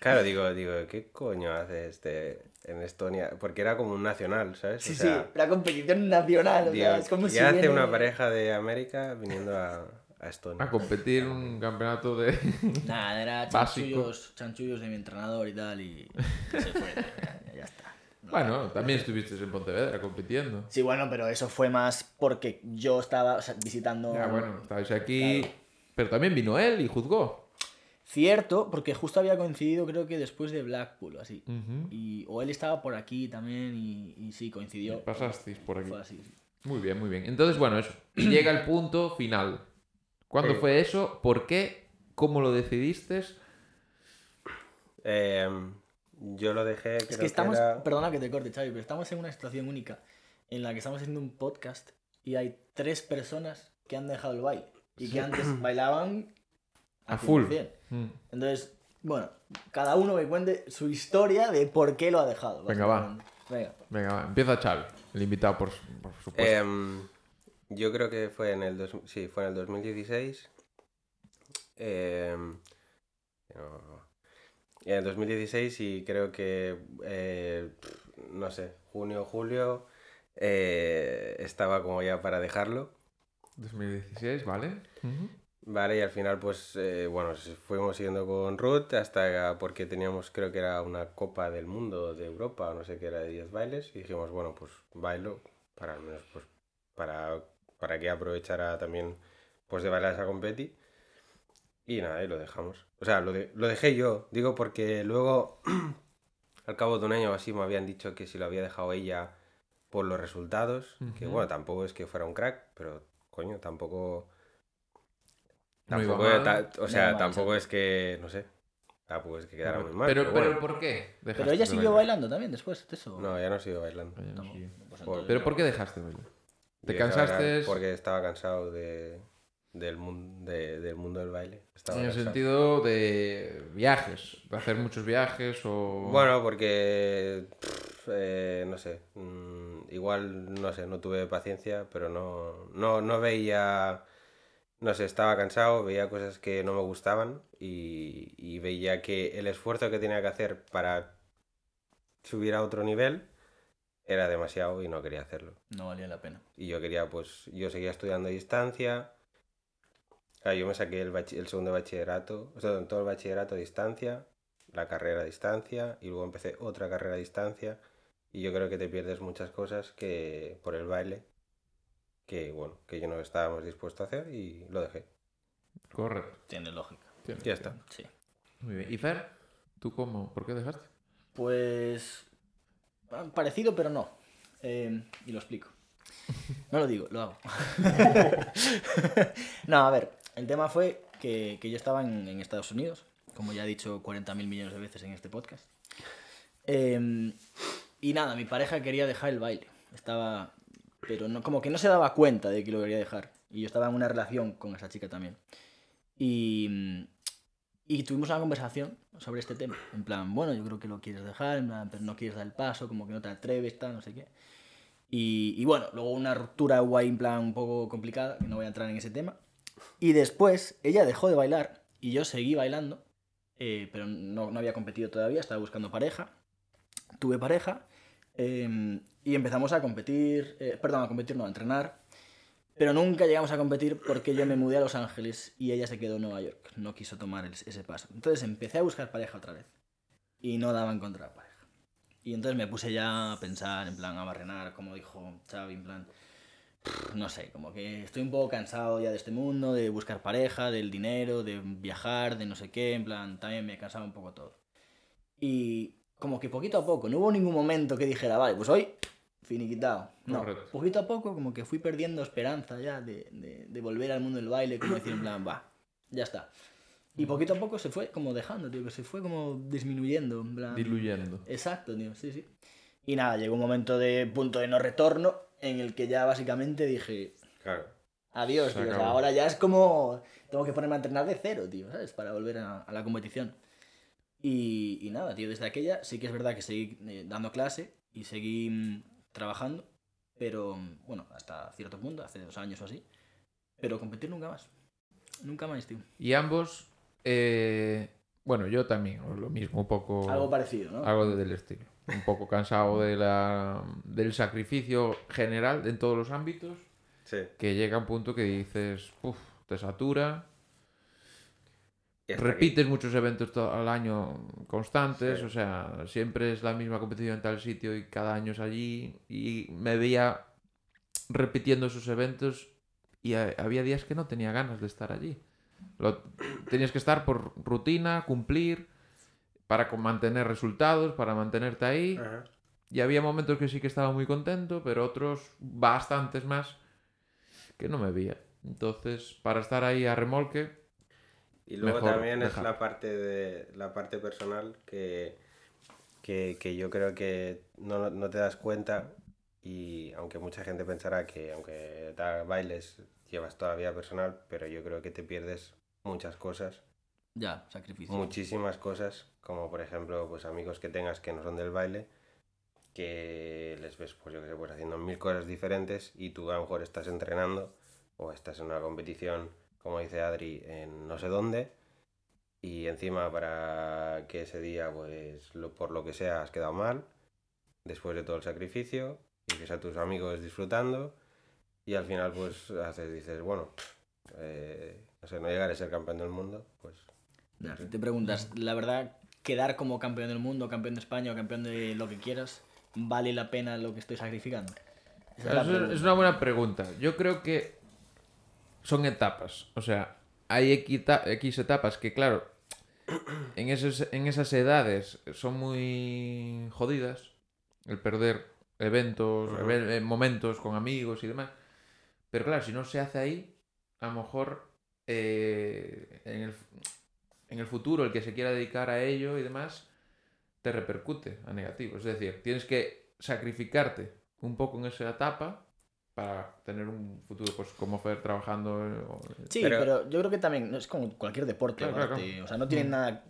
[0.00, 3.30] claro, digo, digo, ¿qué coño hace este en Estonia?
[3.38, 4.82] Porque era como un nacional, ¿sabes?
[4.82, 6.68] Sí, o sí, la competición nacional.
[6.68, 9.86] o digo, sea, es como ¿qué si hace viene- una pareja de América viniendo a,
[10.20, 10.64] a Estonia?
[10.64, 12.38] A competir en un campeonato de.
[12.86, 16.92] Nada, era chanchullos, chanchullos de mi entrenador y tal, y y se fue.
[16.96, 17.94] ya, ya está.
[18.22, 20.64] Bueno, también estuviste en Pontevedra compitiendo.
[20.70, 24.14] Sí, bueno, pero eso fue más porque yo estaba o sea, visitando.
[24.14, 25.40] Ya, bueno, estabais aquí.
[25.42, 25.54] Claro.
[25.94, 27.43] Pero también vino él y juzgó.
[28.06, 31.42] Cierto, porque justo había coincidido, creo que después de Blackpool o así.
[31.90, 35.02] Y, o él estaba por aquí también y, y sí, coincidió.
[35.04, 35.88] Pasasteis por aquí.
[35.88, 36.20] Fue así.
[36.22, 36.34] sí.
[36.64, 37.24] Muy bien, muy bien.
[37.26, 37.92] Entonces, bueno, eso.
[38.16, 39.60] Llega el punto final.
[40.28, 40.60] ¿Cuándo Sí.
[40.60, 41.20] fue eso?
[41.22, 41.88] ¿Por qué?
[42.14, 43.22] ¿Cómo lo decidiste?
[45.04, 45.48] Eh,
[46.20, 49.10] yo lo dejé, creo Es que estamos, era- perdona que te corte, Xavi, pero estamos
[49.12, 49.98] en una situación única
[50.50, 51.90] en la que estamos haciendo un podcast
[52.22, 56.34] y hay tres personas que han dejado el baile y que antes bailaban
[57.06, 57.44] A full.
[57.44, 57.70] 100%.
[57.90, 58.06] Mm.
[58.32, 59.30] Entonces, bueno,
[59.70, 62.64] cada uno me cuente su historia de por qué lo ha dejado.
[62.64, 63.18] Venga, va.
[63.50, 63.74] Venga.
[63.90, 64.22] Venga, va.
[64.28, 64.84] Empieza Xavi,
[65.14, 65.70] el invitado, por,
[66.00, 66.42] por supuesto.
[66.42, 67.06] Em,
[67.68, 70.50] yo creo que fue en el dos, sí, fue en el 2016.
[71.76, 72.58] Em,
[73.54, 74.04] no,
[74.84, 77.70] en el 2016 y creo que eh,
[78.32, 79.86] no sé, junio, julio
[80.36, 82.92] eh, estaba como ya para dejarlo.
[83.56, 84.82] 2016, ¿vale?
[85.02, 85.30] Ujú.
[85.66, 87.34] Vale, y al final, pues, eh, bueno,
[87.66, 92.26] fuimos siguiendo con Ruth hasta porque teníamos, creo que era una Copa del Mundo de
[92.26, 95.40] Europa, o no sé qué era, de 10 bailes, y dijimos, bueno, pues bailo,
[95.74, 96.44] para al menos, pues,
[96.94, 97.42] para,
[97.78, 99.16] para que aprovechara también,
[99.66, 100.76] pues, de bailar esa competi.
[101.86, 102.86] Y nada, y lo dejamos.
[103.00, 105.60] O sea, lo, de- lo dejé yo, digo porque luego,
[106.66, 108.92] al cabo de un año o así, me habían dicho que si lo había dejado
[108.92, 109.36] ella
[109.90, 114.28] por los resultados, que bueno, tampoco es que fuera un crack, pero, coño, tampoco...
[115.86, 116.42] Tampoco, mal.
[116.42, 118.44] ta- o sea, mal, tampoco es que, no sé,
[119.06, 120.06] tampoco es que quedara muy mal.
[120.08, 120.60] pero, pero pero bueno.
[120.60, 121.16] ¿por qué?
[121.24, 122.16] Pero ella siguió bailar?
[122.16, 123.20] bailando también después de eso.
[123.20, 124.20] No, ya no sigo bailando.
[124.20, 124.68] Ella no No, siguió.
[124.88, 126.26] pues entonces- ¿Pero por qué dejaste de bailar?
[126.86, 127.62] ¿Te cansaste?
[127.66, 129.18] Porque estaba cansado de,
[129.72, 131.62] del, mun- de- del mundo del baile.
[131.74, 132.24] Estaba En el cansado.
[132.24, 136.08] sentido de viajes, de hacer muchos viajes o...
[136.10, 142.66] Bueno, porque, pff, eh, no sé, mm, igual, no sé, no tuve paciencia, pero no,
[142.74, 144.04] no, no veía,
[144.84, 149.46] no sé, estaba cansado, veía cosas que no me gustaban y, y veía que el
[149.46, 151.16] esfuerzo que tenía que hacer para
[152.22, 153.26] subir a otro nivel
[154.04, 155.54] era demasiado y no quería hacerlo.
[155.70, 156.42] No valía la pena.
[156.54, 159.12] Y yo quería, pues, yo seguía estudiando a distancia.
[160.42, 164.26] Claro, yo me saqué el, el segundo bachillerato, o sea, todo el bachillerato a distancia,
[164.70, 167.80] la carrera a distancia, y luego empecé otra carrera a distancia.
[168.32, 171.24] Y yo creo que te pierdes muchas cosas que por el baile,
[172.26, 175.04] que bueno, que yo no estábamos dispuestos a hacer y lo dejé.
[175.92, 176.36] Correcto.
[176.46, 177.06] Tiene lógica.
[177.24, 177.76] Tiene Ya está.
[177.90, 178.04] Sí.
[178.60, 178.92] Muy bien.
[178.92, 179.28] ¿Y Fer?
[179.78, 180.32] ¿Tú cómo?
[180.32, 180.86] ¿Por qué dejaste?
[181.32, 182.24] Pues.
[183.34, 184.08] Parecido, pero no.
[184.62, 185.68] Eh, y lo explico.
[186.72, 187.38] No lo digo, lo hago.
[189.66, 193.52] no, a ver, el tema fue que, que yo estaba en, en Estados Unidos, como
[193.52, 195.64] ya he dicho 40.000 millones de veces en este podcast.
[196.66, 197.32] Eh,
[198.00, 199.66] y nada, mi pareja quería dejar el baile.
[199.94, 200.52] Estaba.
[201.08, 203.32] Pero no, como que no se daba cuenta de que lo quería dejar.
[203.50, 205.36] Y yo estaba en una relación con esa chica también.
[206.16, 207.08] Y.
[207.86, 209.76] Y tuvimos una conversación sobre este tema.
[209.92, 212.46] En plan, bueno, yo creo que lo quieres dejar, en plan, pero no quieres dar
[212.46, 214.26] el paso, como que no te atreves, tal, no sé qué.
[215.10, 218.64] Y, y bueno, luego una ruptura guay, en plan, un poco complicada, que no voy
[218.64, 219.36] a entrar en ese tema.
[220.00, 223.04] Y después ella dejó de bailar y yo seguí bailando,
[223.58, 226.30] eh, pero no, no había competido todavía, estaba buscando pareja.
[227.18, 227.86] Tuve pareja
[228.36, 232.02] eh, y empezamos a competir, eh, perdón, a competir, no, a entrenar.
[232.76, 235.98] Pero nunca llegamos a competir porque yo me mudé a Los Ángeles y ella se
[235.98, 236.72] quedó en Nueva York.
[236.76, 238.08] No quiso tomar el- ese paso.
[238.12, 239.66] Entonces empecé a buscar pareja otra vez.
[240.40, 241.66] Y no daba a encontrar pareja.
[242.24, 245.84] Y entonces me puse ya a pensar, en plan, a barrenar, como dijo Xavi, en
[245.84, 246.06] plan...
[247.14, 250.70] No sé, como que estoy un poco cansado ya de este mundo, de buscar pareja,
[250.70, 254.32] del dinero, de viajar, de no sé qué, en plan, también me cansaba un poco
[254.34, 254.58] todo.
[255.40, 255.94] Y
[256.24, 258.88] como que poquito a poco, no hubo ningún momento que dijera, vale, pues hoy
[259.42, 260.10] finiquitado.
[260.24, 260.64] No, Correcto.
[260.72, 264.36] poquito a poco como que fui perdiendo esperanza ya de, de, de volver al mundo
[264.36, 265.70] del baile, como decir en plan, va,
[266.08, 266.48] ya está.
[267.16, 270.54] Y poquito a poco se fue como dejando, tío, que se fue como disminuyendo, en
[270.56, 270.74] plan...
[270.74, 271.40] Diluyendo.
[271.46, 272.46] Exacto, tío, sí, sí.
[273.06, 276.86] Y nada, llegó un momento de punto de no retorno en el que ya básicamente
[276.86, 277.84] dije, Claro.
[278.32, 278.82] adiós, tío.
[278.82, 282.12] O sea, ahora ya es como, tengo que ponerme a entrenar de cero, tío, ¿sabes?
[282.14, 283.54] Para volver a, a la competición.
[284.46, 287.94] Y, y nada, tío, desde aquella sí que es verdad que seguí eh, dando clase
[288.12, 289.02] y seguí mm,
[289.32, 289.88] trabajando,
[290.38, 293.02] pero mm, bueno, hasta cierto punto, hace dos años o así.
[293.80, 294.68] Pero competir nunca más.
[295.42, 295.96] Nunca más, tío.
[296.18, 296.86] Y ambos,
[297.24, 298.10] eh,
[298.44, 300.30] bueno, yo también, lo mismo, un poco...
[300.30, 301.04] Algo parecido, ¿no?
[301.04, 301.86] algo del estilo.
[302.06, 306.76] Un poco cansado de la, del sacrificio general en todos los ámbitos,
[307.24, 307.38] Sí.
[307.56, 310.44] que llega un punto que dices, uff, te satura,
[312.26, 312.42] Hasta aquí.
[312.52, 315.44] repites muchos eventos to- al año constantes, Sí.
[315.44, 319.20] o sea, siempre es la misma competición en tal sitio y cada año es allí,
[319.28, 320.40] y me veía
[321.28, 322.68] repitiendo esos eventos
[323.22, 325.36] y ha- había días que no tenía ganas de estar allí.
[325.98, 326.18] Lo,
[326.70, 328.88] tenías que estar por rutina, cumplir,
[329.66, 332.16] para mantener resultados, para mantenerte ahí.
[332.18, 332.44] Ajá.
[332.90, 336.76] Y había momentos que sí que estaba muy contento, pero otros bastantes más
[337.76, 338.38] que no me veía.
[338.64, 340.83] Entonces, para estar ahí a remolque,
[341.66, 345.38] Y luego Mejor también es la parte de la parte personal que,
[346.22, 349.12] que, que yo creo que no, no te das cuenta
[349.62, 352.98] y aunque mucha gente pensará que aunque da bailes
[353.30, 355.74] llevas toda la vida personal, pero yo creo que te pierdes
[356.04, 356.82] muchas cosas,
[357.34, 358.14] Ya, sacrificio.
[358.14, 362.06] muchísimas cosas, como por ejemplo pues amigos que tengas que no son del baile,
[362.94, 366.54] que les ves pues yo que sé, pues haciendo mil cosas diferentes y tú a
[366.56, 367.74] lo mejor estás entrenando
[368.16, 369.50] o estás en una competición,
[369.84, 371.70] como dice Adri, en no sé dónde
[372.62, 377.04] y encima para que ese día pues lo, por lo que sea has quedado mal,
[377.84, 381.14] después de todo el sacrificio y que a tus amigos disfrutando
[381.84, 383.68] y al final pues haces, dices, bueno,
[384.38, 386.94] eh, no sé, no llegaré a ser campeón del mundo, pues
[387.90, 391.94] te preguntas, la verdad, quedar como campeón del mundo, campeón de España o campeón de
[391.94, 392.62] lo que quieras,
[392.94, 394.72] ¿vale la pena lo que estoy sacrificando?
[395.36, 396.86] Es una buena pregunta.
[396.98, 397.78] Yo creo que
[398.84, 399.66] son etapas.
[399.74, 402.46] O sea, hay X etapas que, claro,
[403.56, 407.32] en, esos, en esas edades son muy jodidas.
[407.86, 408.46] El perder
[408.78, 411.50] eventos, eh, momentos con amigos y demás.
[412.30, 413.54] Pero claro, si no se hace ahí,
[414.00, 414.68] a lo mejor
[415.06, 416.54] eh, en, el,
[417.50, 419.86] en el futuro el que se quiera dedicar a ello y demás
[420.62, 421.98] te repercute a negativo.
[421.98, 425.66] Es decir, tienes que sacrificarte un poco en esa etapa
[426.14, 428.86] para tener un futuro, pues como Fer trabajando.
[428.86, 429.78] eh, o- Sí, pero...
[429.80, 431.78] Pero- yo creo que también no es como cualquier deporte.
[431.78, 432.44] Claro, o claro, arte, claro.
[432.44, 433.24] O sea, no tiene nada.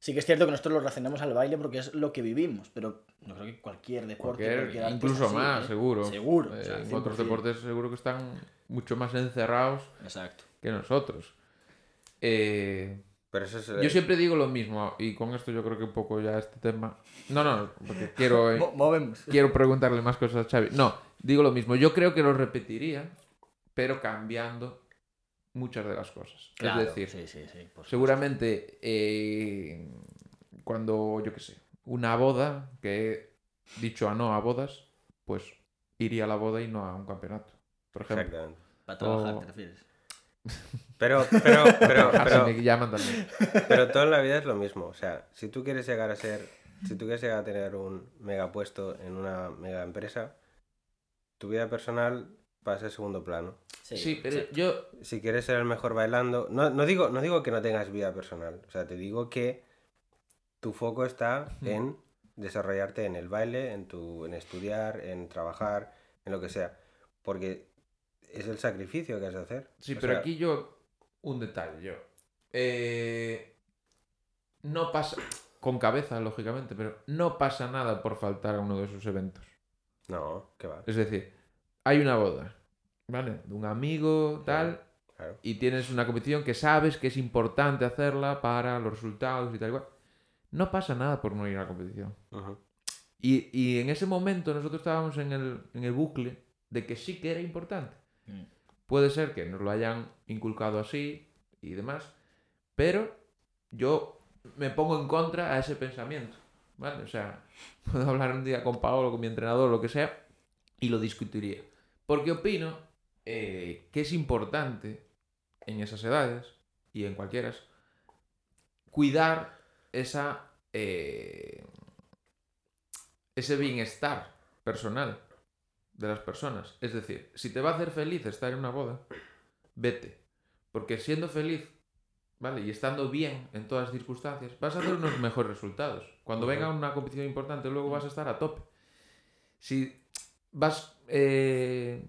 [0.00, 2.70] Sí que es cierto que nosotros lo relacionamos al baile porque es lo que vivimos,
[2.72, 5.66] pero yo creo que cualquier deporte, cualquier- cualquier incluso así, más, ¿eh?
[5.66, 6.04] seguro.
[6.04, 6.56] Seguro.
[6.56, 7.24] Eh, o sea, en otros 100%.
[7.24, 10.44] deportes seguro que están mucho más encerrados Exacto.
[10.62, 11.34] que nosotros.
[12.20, 13.66] Eh, pero eso es...
[13.66, 16.58] yo siempre digo lo mismo, y con esto yo creo que un poco ya este
[16.60, 16.96] tema.
[17.28, 18.52] No, no, porque quiero.
[18.52, 19.20] eh, Mo- movemos.
[19.28, 20.68] quiero preguntarle más cosas a Xavi.
[20.72, 21.76] No, digo lo mismo.
[21.76, 23.08] Yo creo que lo repetiría,
[23.74, 24.82] pero cambiando
[25.54, 26.52] muchas de las cosas.
[26.56, 27.90] Claro, es decir, sí, sí, sí, por supuesto.
[27.90, 29.88] seguramente eh,
[30.64, 33.06] cuando, yo qué sé, una boda, que
[33.76, 34.84] he dicho a no a bodas,
[35.24, 35.44] pues
[35.98, 37.52] iría a la boda y no a un campeonato.
[37.90, 38.24] Por ejemplo.
[38.26, 38.60] Exactamente.
[38.84, 39.84] Para trabajar, o- te refieres.
[40.98, 43.26] Pero, pero, pero, Ah, pero, si me llaman también.
[43.68, 44.86] pero todo en la vida es lo mismo.
[44.86, 46.40] O sea, si tú quieres llegar a ser,
[46.86, 50.34] si tú quieres llegar a tener un mega puesto en una mega empresa,
[51.38, 53.56] tu vida personal pasa a segundo plano.
[53.82, 57.50] Sí, pero yo Si quieres ser el mejor bailando, no, no digo, no digo que
[57.50, 58.60] no tengas vida personal.
[58.66, 59.64] O sea, te digo que
[60.60, 61.96] tu foco está en
[62.36, 66.78] desarrollarte en el baile, en tu, en estudiar, en trabajar, en lo que sea.
[67.22, 67.68] Porque
[68.30, 69.70] es el sacrificio que has de hacer.
[69.78, 70.78] Sí, O pero sea, aquí yo.
[71.22, 71.94] Un detalle, yo.
[72.52, 73.56] Eh,
[74.62, 75.16] no pasa.
[75.60, 79.44] Con cabeza, lógicamente, pero no pasa nada por faltar a uno de esos eventos.
[80.08, 80.82] No, que va.
[80.86, 81.32] Es decir,
[81.84, 82.54] hay una boda,
[83.08, 83.40] ¿vale?
[83.44, 84.82] De un amigo, tal,
[85.16, 85.36] Claro.
[85.42, 89.68] y tienes una competición que sabes que es importante hacerla para los resultados y tal
[89.68, 89.84] igual.
[90.52, 92.14] No pasa nada por no ir a la competición.
[93.20, 96.38] Y, y en ese momento nosotros estábamos en el, en el bucle
[96.70, 97.94] de que sí que era importante.
[98.26, 98.42] Mm.
[98.86, 101.28] Puede ser que nos lo hayan inculcado así
[101.60, 102.14] y demás,
[102.76, 103.14] pero
[103.70, 104.20] yo
[104.56, 106.36] me pongo en contra a ese pensamiento.
[106.78, 107.02] ¿Vale?
[107.02, 107.44] O sea,
[107.92, 110.26] puedo hablar un día con Paolo, con mi entrenador, lo que sea,
[110.80, 111.62] y lo discutiría.
[112.06, 112.78] Porque opino
[113.26, 115.06] eh, que es importante
[115.66, 116.46] en esas edades
[116.94, 117.54] y en cualquiera
[118.90, 119.58] cuidar
[119.92, 121.64] esa eh,
[123.38, 125.20] ese bienestar personal
[125.94, 126.76] de las personas.
[126.80, 129.00] Es decir, si te va a hacer feliz estar en una boda,
[129.76, 130.18] vete.
[130.72, 131.68] Porque siendo feliz,
[132.40, 132.62] ¿vale?
[132.62, 136.04] Y estando bien en todas las circunstancias, vas a hacer unos mejores resultados.
[136.28, 138.60] Cuando venga una competición importante, luego vas a estar a tope.
[139.58, 139.98] Si
[140.52, 142.04] vas eh,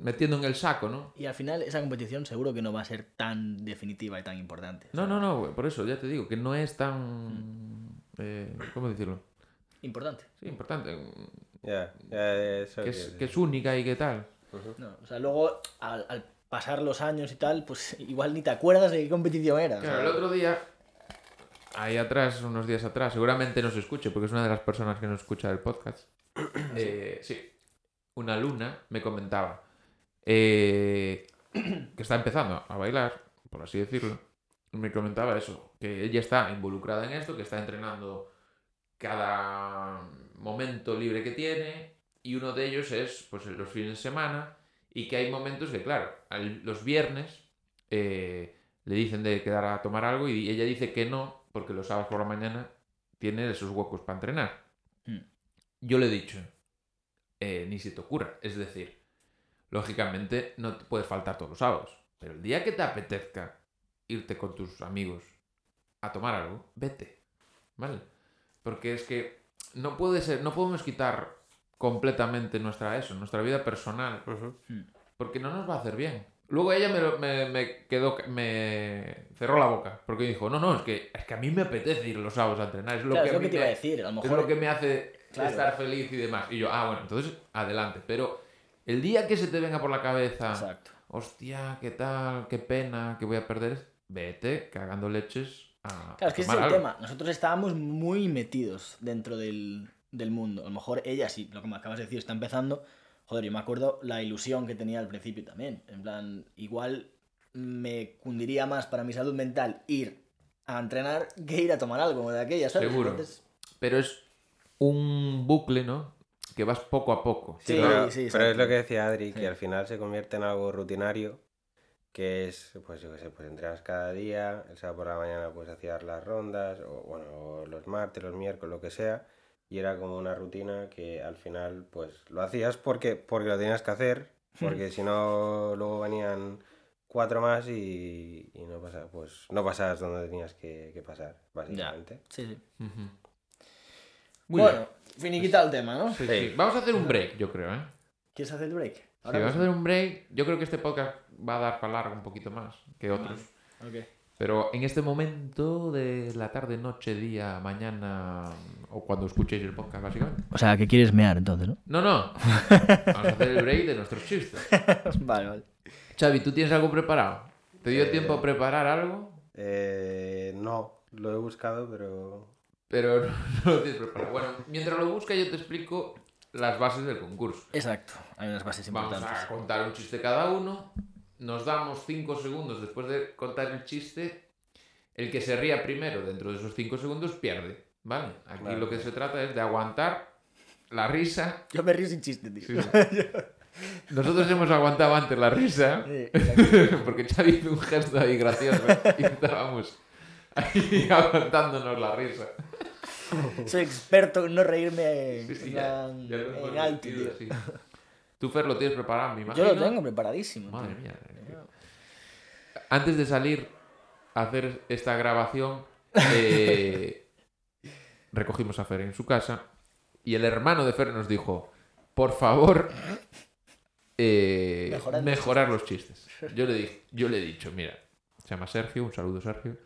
[0.00, 1.12] metiendo en el saco, ¿no?
[1.16, 4.38] Y al final esa competición seguro que no va a ser tan definitiva y tan
[4.38, 4.88] importante.
[4.94, 9.20] No, no, no, por eso ya te digo que no es tan eh, ¿cómo decirlo?
[9.82, 10.24] Importante.
[10.40, 10.96] Sí, importante.
[11.62, 14.26] Ya, ya, eso Que es, que- que es única y que tal.
[14.78, 18.50] No, o sea, luego al, al pasar los años y tal, pues igual ni te
[18.50, 19.76] acuerdas de qué competición era.
[19.76, 20.58] o Claro, sea, el otro día,
[21.74, 25.06] ahí atrás, unos días atrás, seguramente nos escuche, porque es una de las personas que
[25.06, 26.08] nos escucha del podcast.
[26.74, 27.52] Eh, sí,
[28.14, 29.62] una luna me comentaba
[30.24, 34.18] eh, que está empezando a bailar, por así decirlo.
[34.72, 38.32] Me comentaba eso, que ella está involucrada en esto, que está entrenando
[38.96, 40.00] cada
[40.36, 44.56] momento libre que tiene, y uno de ellos es pues los fines de semana,
[44.94, 46.10] y que hay momentos que, claro,
[46.64, 47.42] los viernes
[47.90, 51.86] eh, le dicen de quedar a tomar algo y ella dice que no, porque los
[51.86, 52.68] sábados por la mañana
[53.18, 54.64] tiene esos huecos para entrenar.
[55.06, 55.18] Mm.
[55.82, 56.38] Yo le he dicho,
[57.38, 58.38] eh, ni se te ocurra.
[58.42, 58.98] Es decir,
[59.70, 63.58] lógicamente no te puede faltar todos los sábados, pero el día que te apetezca
[64.08, 65.22] irte con tus amigos
[66.00, 67.20] a tomar algo, vete.
[67.76, 68.00] ¿Vale?
[68.62, 69.42] Porque es que
[69.74, 71.36] no puede ser, no podemos quitar
[71.78, 74.22] completamente nuestra eso, nuestra vida personal
[75.16, 76.26] porque no nos va a hacer bien.
[76.52, 80.82] Luego ella me, me, me quedó, me cerró la boca, porque dijo, no, no, es
[80.82, 83.24] que, es que a mí me apetece ir los sábados a entrenar, es lo claro,
[83.24, 84.00] que es lo que te me- iba a decir.
[84.00, 85.48] A lo es mejor lo que me hace Claro.
[85.48, 86.44] estar feliz y demás.
[86.50, 88.00] Y yo, ah, bueno, entonces adelante.
[88.06, 88.42] Pero
[88.84, 90.90] el día que se te venga por la cabeza, Exacto.
[91.08, 96.16] hostia, qué tal, qué pena, que voy a perder, vete cagando leches a.
[96.18, 96.76] Claro, es que ese es el algo.
[96.76, 96.96] tema.
[97.00, 100.60] Nosotros estábamos muy metidos dentro del, del mundo.
[100.60, 102.84] A lo mejor ella sí, lo que me acabas de decir, está empezando.
[103.26, 105.82] Joder, yo me acuerdo la ilusión que tenía al principio también.
[105.88, 107.10] En plan, igual
[107.54, 110.22] me cundiría más para mi salud mental ir
[110.66, 112.88] a entrenar que ir a tomar algo de aquella, ¿sabes?
[112.90, 113.10] Seguro.
[113.10, 113.42] Entonces,
[113.78, 114.24] Pero es
[114.78, 116.14] un bucle, ¿no?
[116.56, 117.58] Que vas poco a poco.
[117.62, 119.40] Sí, pero, sí, pero es lo que decía Adri, Sí.
[119.40, 121.40] que al final se convierte en algo rutinario,
[122.12, 125.50] que es, pues yo qué sé, pues entrenas cada día, el sábado por la mañana
[125.50, 129.26] pues hacías las rondas, o bueno, o los martes, los miércoles, lo que sea,
[129.72, 133.80] y era como una rutina que al final pues lo hacías porque, porque lo tenías
[133.82, 134.30] que hacer,
[134.60, 136.58] porque si no luego venían
[137.08, 142.20] cuatro más y, y no pasas, pues no pasabas donde tenías que, que pasar, básicamente.
[142.28, 142.58] sí, sí.
[142.84, 143.08] Ujú.
[144.48, 144.88] Muy bueno, bien.
[145.18, 146.12] finiquitado el tema, ¿no?
[146.14, 146.48] Sí, Sí.
[146.50, 146.54] sí.
[146.56, 147.82] Vamos a hacer un break, yo creo, ¿eh?
[148.34, 148.94] ¿Quieres hacer el break?
[148.96, 150.26] Sí, Ahora vamos a hacer un break.
[150.30, 151.16] Yo creo que este podcast
[151.48, 153.40] va a dar para largo un poquito más que otros.
[153.80, 154.04] Ok.
[154.38, 158.50] Pero en este momento de la tarde, noche, día, mañana
[158.92, 160.42] o cuando escuchéis el podcast, básicamente.
[160.50, 161.76] O sea, que quieres mear entonces, ¿no?
[161.86, 162.32] No, no.
[163.06, 164.68] Vamos a hacer el break de nuestros chistes.
[165.20, 165.62] vale, vale.
[166.18, 167.42] Xavi, ¿tú tienes algo preparado?
[167.82, 169.32] ¿Te dio Eh, tiempo a preparar algo?
[169.54, 172.46] Eh, no, lo he buscado, pero
[172.88, 173.32] Pero no,
[173.64, 174.32] no lo tienes preparado.
[174.32, 176.14] Bueno, mientras lo busca yo te explico
[176.52, 177.62] las bases del concurso.
[177.72, 179.44] Exacto, hay unas bases Vamos importantes.
[179.44, 180.92] a contar un chiste cada uno.
[181.38, 184.48] Nos damos 5 segundos después de contar el chiste.
[185.14, 187.84] El que se ría primero dentro de esos 5 segundos pierde.
[188.04, 188.32] ¿Vale?
[188.46, 190.32] Aquí lo que se trata es de aguantar
[190.90, 191.64] la risa.
[191.72, 192.66] Yo me río sin chiste, tío.
[192.82, 193.26] Sí, sí.
[194.10, 196.04] Nosotros hemos aguantado antes la risa.
[196.06, 196.28] Sí.
[197.04, 198.82] Porque Xavi hizo un gesto ahí gracioso
[199.18, 199.96] y estábamos
[200.54, 202.48] ahí aguantándonos la risa.
[203.64, 206.10] Soy experto en no reírme en, ya,
[206.74, 207.30] ya alto, tío.
[208.38, 209.74] Tú, Fer, lo tienes preparado, me Yo imagino.
[209.74, 210.68] lo tengo preparadísimo.
[210.68, 210.80] tío.
[210.80, 211.14] Madre mía.
[212.90, 213.68] Antes de salir
[214.34, 215.82] a hacer esta grabación,
[216.14, 217.26] eh,
[218.32, 219.62] recogimos a Fer en su casa
[220.24, 221.72] y el hermano de Fer nos dijo,
[222.14, 222.90] por favor,
[224.18, 226.28] eh, mejorar los chistes.
[226.54, 227.98] Yo le, dije, yo le he dicho, mira,
[228.42, 229.76] se llama Sergio, un saludo Sergio,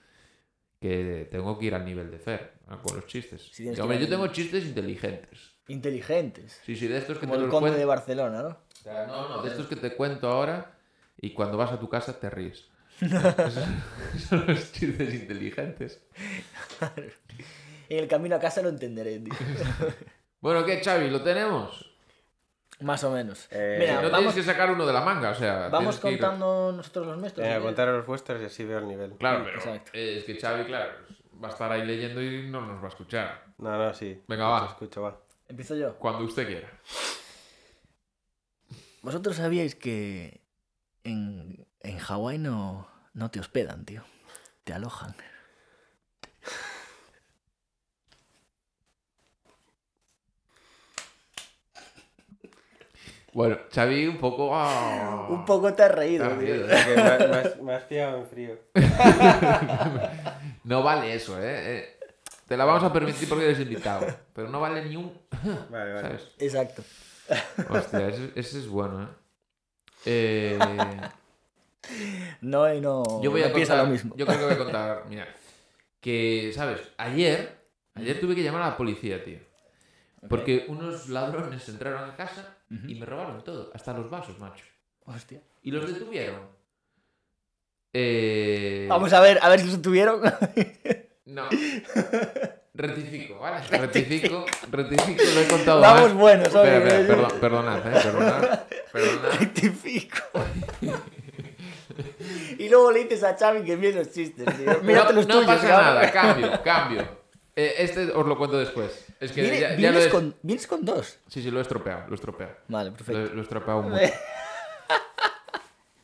[0.80, 3.48] que tengo que ir al nivel de Fer con los chistes.
[3.52, 5.54] Sí, hombre, yo tengo chistes inteligentes.
[5.68, 6.60] Inteligentes.
[6.64, 7.78] Sí, sí, de estos que Como te el los conde cuento.
[7.78, 8.48] de Barcelona, ¿no?
[8.48, 10.76] O sea, no, no, de estos que te cuento ahora
[11.20, 12.68] y cuando vas a tu casa te ríes.
[14.28, 16.00] Son los chistes inteligentes.
[17.88, 19.34] En el camino a casa lo entenderé, tío.
[20.40, 21.10] Bueno, ¿qué, Xavi?
[21.10, 21.90] ¿Lo tenemos?
[22.80, 23.48] Más o menos.
[23.50, 25.68] Eh, Mira, no vamos, tienes que sacar uno de la manga, o sea...
[25.70, 27.42] vamos ir- contando nosotros los nuestros.
[27.44, 27.66] venga, ¿o qué?
[27.66, 29.12] contar los vuestros y así veo el nivel.
[29.16, 29.90] Claro, pero Exacto.
[29.94, 30.92] eh, es que Xavi, claro,
[31.42, 33.44] va a estar ahí leyendo y no nos va a escuchar.
[33.58, 34.22] No, no, sí.
[34.28, 34.66] Venga, va.
[34.66, 35.18] Escucho, va.
[35.48, 35.96] Empiezo yo.
[35.96, 36.70] Cuando usted quiera.
[39.02, 40.42] ¿Vosotros sabíais que
[41.04, 44.02] en, en Hawái no, no te hospedan, tío?
[44.64, 45.14] Te alojan.
[53.36, 54.48] Bueno, Xavi un poco...
[54.54, 56.66] ah, Un poco te has reído, te has tío.
[56.66, 58.58] me, has- me has- me has pillado en frío.
[60.64, 61.76] No vale eso, ¿eh?
[61.78, 61.98] Eh,
[62.48, 64.06] Te la vamos a permitir porque eres invitado.
[64.32, 65.12] Pero no vale ni un...
[65.70, 66.00] Vale, vale.
[66.00, 66.28] ¿Sabes?
[66.38, 66.82] Exacto.
[67.68, 69.08] Hostia, ese, ese es bueno, ¿eh?
[70.06, 70.58] Eh,
[72.40, 73.22] No, y no.
[73.22, 74.14] yo voy a contar, lo mismo.
[74.16, 75.28] Yo creo que voy a contar, mira,
[76.00, 76.80] que, ¿sabes?
[76.96, 77.54] Ayer
[77.94, 79.38] Ayer tuve que llamar a la policía, tío.
[80.28, 84.64] Porque unos ladrones entraron a casa y me robaron todo, hasta los vasos, macho.
[85.04, 85.40] Hostia.
[85.62, 86.40] Y los detuvieron.
[87.92, 88.86] Eh...
[88.88, 90.20] Vamos a ver, a ver si se tuvieron.
[91.26, 91.48] No.
[92.74, 93.66] Rectifico, ¿vale?
[93.68, 96.14] Rectifico, rectifico, lo he contado Vamos mal.
[96.14, 98.60] buenos, Espera, perdón, perdonad, eh, perdonad,
[98.92, 99.32] perdonad.
[99.40, 100.18] Rectifico.
[102.58, 104.80] y luego le dices a Xavi que envíe los chistes, tío.
[104.82, 105.46] Mírate no, los no tuyos.
[105.46, 107.08] pasa nada, cambio, cambio.
[107.58, 109.06] Eh, este os lo cuento después.
[109.18, 110.10] Es que Viene- ya, ya vienes, lo he...
[110.10, 111.18] con, vienes con dos.
[111.26, 112.54] Sí, sí, lo he estropeado, lo he estropeado.
[112.68, 113.34] Vale, perfecto.
[113.34, 113.96] lo he estropeado mucho.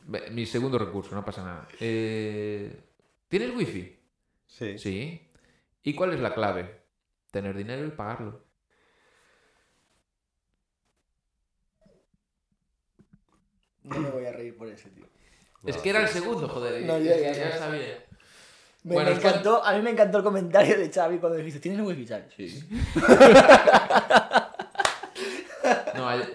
[0.05, 1.67] Ve, Mi segundo recurso, no pasa nada.
[1.79, 2.75] Eh,
[3.29, 3.99] ¿Tienes wifi?
[4.47, 4.77] Sí.
[4.79, 5.29] Sí.
[5.83, 6.81] ¿Y cuál es la clave?
[7.31, 8.43] Tener dinero y pagarlo.
[13.83, 15.05] No me voy a reír por ese, tío.
[15.65, 16.83] Es que era el segundo, joder.
[16.85, 17.57] No es llega, que ya no.
[17.57, 18.05] sabía.
[18.83, 21.79] Me, Bueno, me encantó, a mí me encantó el comentario de Xavi cuando dijiste, ¿tienes
[21.79, 22.23] un wifi, Xavi?
[22.35, 22.67] Sí.
[25.95, 26.33] No, ayer-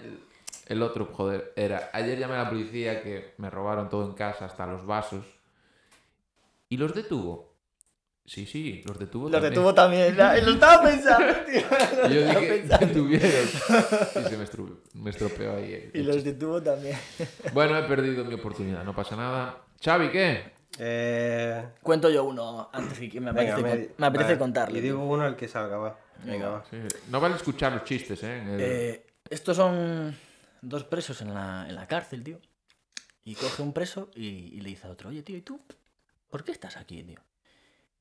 [0.67, 1.89] el otro, joder, era.
[1.93, 5.25] Ayer llamé a la policía que me robaron todo en casa, hasta los vasos.
[6.69, 7.49] ¿Y los detuvo?
[8.25, 9.23] Sí, sí, los detuvo.
[9.25, 9.53] Los también.
[9.53, 11.61] detuvo también, lo estaba pensando, tío.
[12.09, 12.85] Yo estaba dije, pensando.
[12.87, 13.47] detuvieron.
[13.47, 15.89] Y se me, estru- me estropeó ahí.
[15.93, 16.97] el Y los detuvo también.
[17.53, 19.57] Bueno, he perdido mi oportunidad, no pasa nada.
[19.83, 20.58] Xavi, ¿qué?
[20.81, 24.77] Eh, Cuento yo uno antes que me venga, apetece, me, con- me apetece vale, contarlo.
[24.77, 25.99] Y digo uno al que salga, va.
[26.23, 26.65] Venga, va.
[26.69, 26.77] Sí,
[27.09, 28.37] No vale escuchar los chistes, ¿eh?
[28.41, 30.15] El- Eh, estos son
[30.61, 32.39] dos presos en la, en la cárcel, tío.
[33.25, 35.59] Y coge un preso y, y le dice a otro, oye, tío, ¿y tú?
[36.29, 37.19] ¿Por qué estás aquí, tío?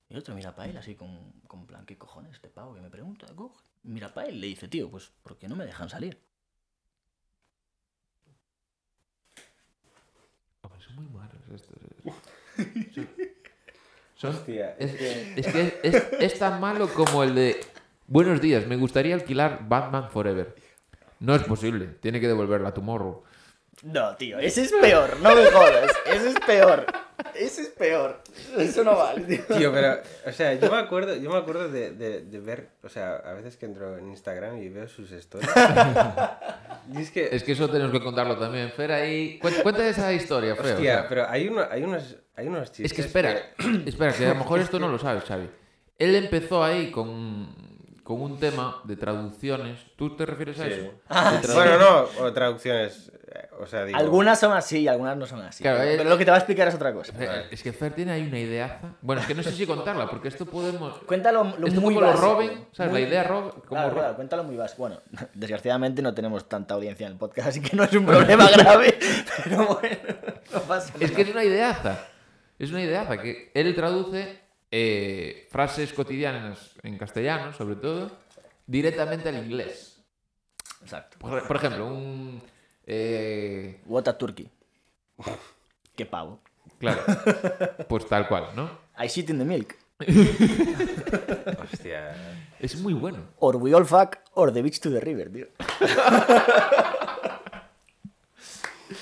[0.08, 2.80] Y el otro mira para él así con, con plan, ¿qué cojones este pavo que
[2.80, 3.26] me pregunta?
[3.34, 3.56] Coge.
[3.82, 6.22] Mira para él y le dice, tío, pues porque no me dejan salir.
[10.62, 11.76] Hombre, son muy malos estos.
[12.94, 13.08] Son-
[14.14, 14.92] son- Hostia, es,
[15.36, 17.60] es que es, es tan malo como el de
[18.10, 20.54] Buenos días, me gustaría alquilar Batman Forever.
[21.20, 23.22] No es posible, tiene que devolverla a Tomorrow.
[23.82, 25.92] No, tío, ese es peor, no me jodas.
[26.06, 26.86] Ese es peor.
[27.34, 28.22] Ese es peor.
[28.56, 29.56] Eso no vale, tío.
[29.58, 32.88] Tío, pero, o sea, yo me acuerdo, yo me acuerdo de, de, de ver, o
[32.88, 35.50] sea, a veces que entro en Instagram y veo sus stories.
[36.94, 38.70] y es que, Es que eso tenemos que contarlo también.
[38.72, 39.38] Fer, ahí.
[39.38, 40.64] Cuenta, esa historia, Fer.
[40.64, 42.86] o hostia, sea, pero hay, uno, hay, unos, hay unos chistes.
[42.86, 43.34] es que espera,
[43.86, 45.48] espera, que a lo mejor esto no lo sabes, Xavi.
[45.98, 47.48] Él empezó ahí con,
[48.04, 49.80] con un tema de traducciones.
[49.96, 50.70] ¿Tú te refieres a Sí.
[50.72, 50.92] eso?
[51.08, 53.98] Ah, Bueno, no, o traducciones, eh, o sea, digo...
[53.98, 55.62] Algunas son así y algunas no son así.
[55.64, 57.12] Claro, pero, eh, pero lo que te va a explicar es otra cosa.
[57.12, 58.94] Fer, Es que Fer tiene ahí una ideaza.
[59.02, 60.98] Bueno, es que no sé si contarla, porque esto podemos.
[61.00, 62.26] Cuéntalo lo Esto muy como básico.
[62.34, 62.92] Robin, ¿sabes?
[62.92, 63.50] Muy- La idea Robin.
[63.50, 64.82] Como Claro, Ro- claro, cuéntalo muy básico.
[64.82, 65.00] Bueno,
[65.34, 68.96] desgraciadamente no tenemos tanta audiencia en el podcast, así que no es un problema grave.
[69.42, 69.96] Pero bueno,
[70.54, 71.04] no pasa nada.
[71.04, 71.98] Es que es una ideaza.
[72.58, 74.40] Es una ideaza que él traduce
[74.70, 78.10] eh, frases cotidianas en castellano, sobre todo,
[78.66, 80.02] directamente al inglés.
[80.82, 81.18] Exacto.
[81.18, 82.42] Por, por ejemplo, un.
[82.86, 84.50] eh, What a turkey.
[85.96, 86.40] Qué pavo.
[86.78, 87.02] claro.
[87.88, 88.70] Pues tal cual, ¿no?
[89.02, 89.74] I shit in the milk.
[91.62, 92.14] Hostia.
[92.60, 93.18] Es muy bueno.
[93.38, 95.46] Or we all fuck, or the beach to the river, tío.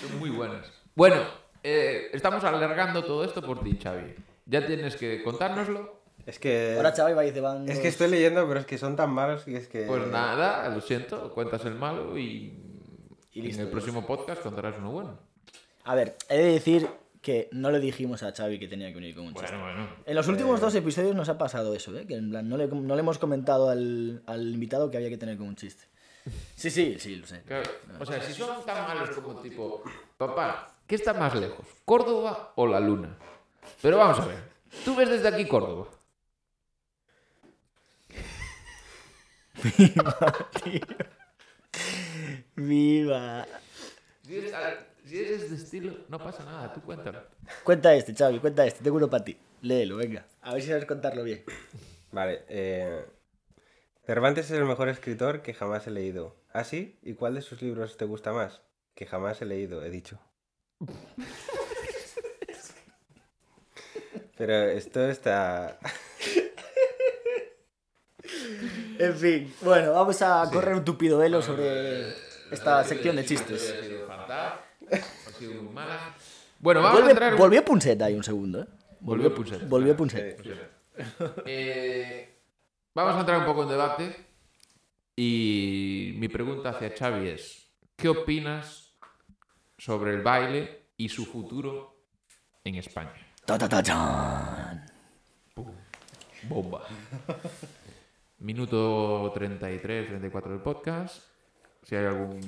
[0.00, 0.66] Son muy buenas.
[0.94, 1.22] Bueno,
[1.68, 4.14] eh, estamos alargando todo esto por ti, Xavi.
[4.46, 6.00] Ya tienes que contárnoslo.
[6.24, 6.74] Es que...
[6.76, 7.68] Ahora Chaval va y dice van.
[7.68, 9.82] Es que estoy leyendo, pero es que son tan malos que es que...
[9.82, 12.56] Pues nada, lo siento, cuentas el malo y,
[13.32, 15.18] Y listo, en el próximo podcast contarás uno bueno.
[15.84, 16.88] A ver, he de decir
[17.20, 19.50] que no le dijimos a Xavi que tenía que venir con un chiste.
[19.50, 19.88] Bueno, bueno.
[20.04, 22.06] En los últimos dos episodios nos ha pasado eso, ¿eh?
[22.06, 25.18] Que en plan, no le, no le hemos comentado al, al invitado que había que
[25.18, 25.84] tener con un chiste.
[26.54, 27.42] Sí, sí, sí, lo sé.
[27.42, 29.82] Claro, o sea, si son tan malos como tipo,
[30.16, 31.66] papá, ¿qué está más lejos?
[31.84, 33.18] ¿Córdoba o la luna?
[33.82, 34.38] Pero vamos a ver,
[34.84, 35.88] tú ves desde aquí Córdoba.
[42.56, 43.46] ¡Viva!
[44.22, 44.54] Si eres,
[45.04, 47.22] si eres de estilo, no pasa nada, tú cuéntalo.
[47.64, 48.82] Cuenta este, Xavi, cuenta este.
[48.82, 49.38] Tengo uno para ti.
[49.62, 50.26] Léelo, venga.
[50.42, 51.44] A ver si sabes contarlo bien.
[52.12, 53.04] Vale, eh...
[54.04, 56.36] Cervantes es el mejor escritor que jamás he leído.
[56.52, 56.98] ¿Ah, sí?
[57.02, 58.62] ¿Y cuál de sus libros te gusta más?
[58.94, 60.20] Que jamás he leído, he dicho.
[64.36, 65.78] Pero esto está...
[68.98, 72.08] En fin, bueno, vamos a correr un tupido velo sobre
[72.50, 73.74] esta sección de chistes.
[73.78, 74.60] Ha sido fatal,
[74.90, 76.14] ha sido muy mala.
[76.58, 77.36] Bueno, vamos a entrar...
[77.36, 78.66] volvió Punset ahí un segundo, ¿eh?
[79.00, 79.68] Volvió Punset.
[79.68, 80.40] Volvió Punset.
[81.44, 82.38] Eh,
[82.94, 84.16] vamos a entrar un poco en debate
[85.14, 88.85] y mi pregunta hacia Xavi es, ¿qué opinas
[89.78, 91.96] sobre el baile y su futuro
[92.64, 93.12] en España?
[93.44, 94.86] Ta, ta, ta.
[96.48, 96.82] Bomba.
[98.38, 101.22] Minuto 33, 34 del podcast.
[101.82, 102.40] Si hay algún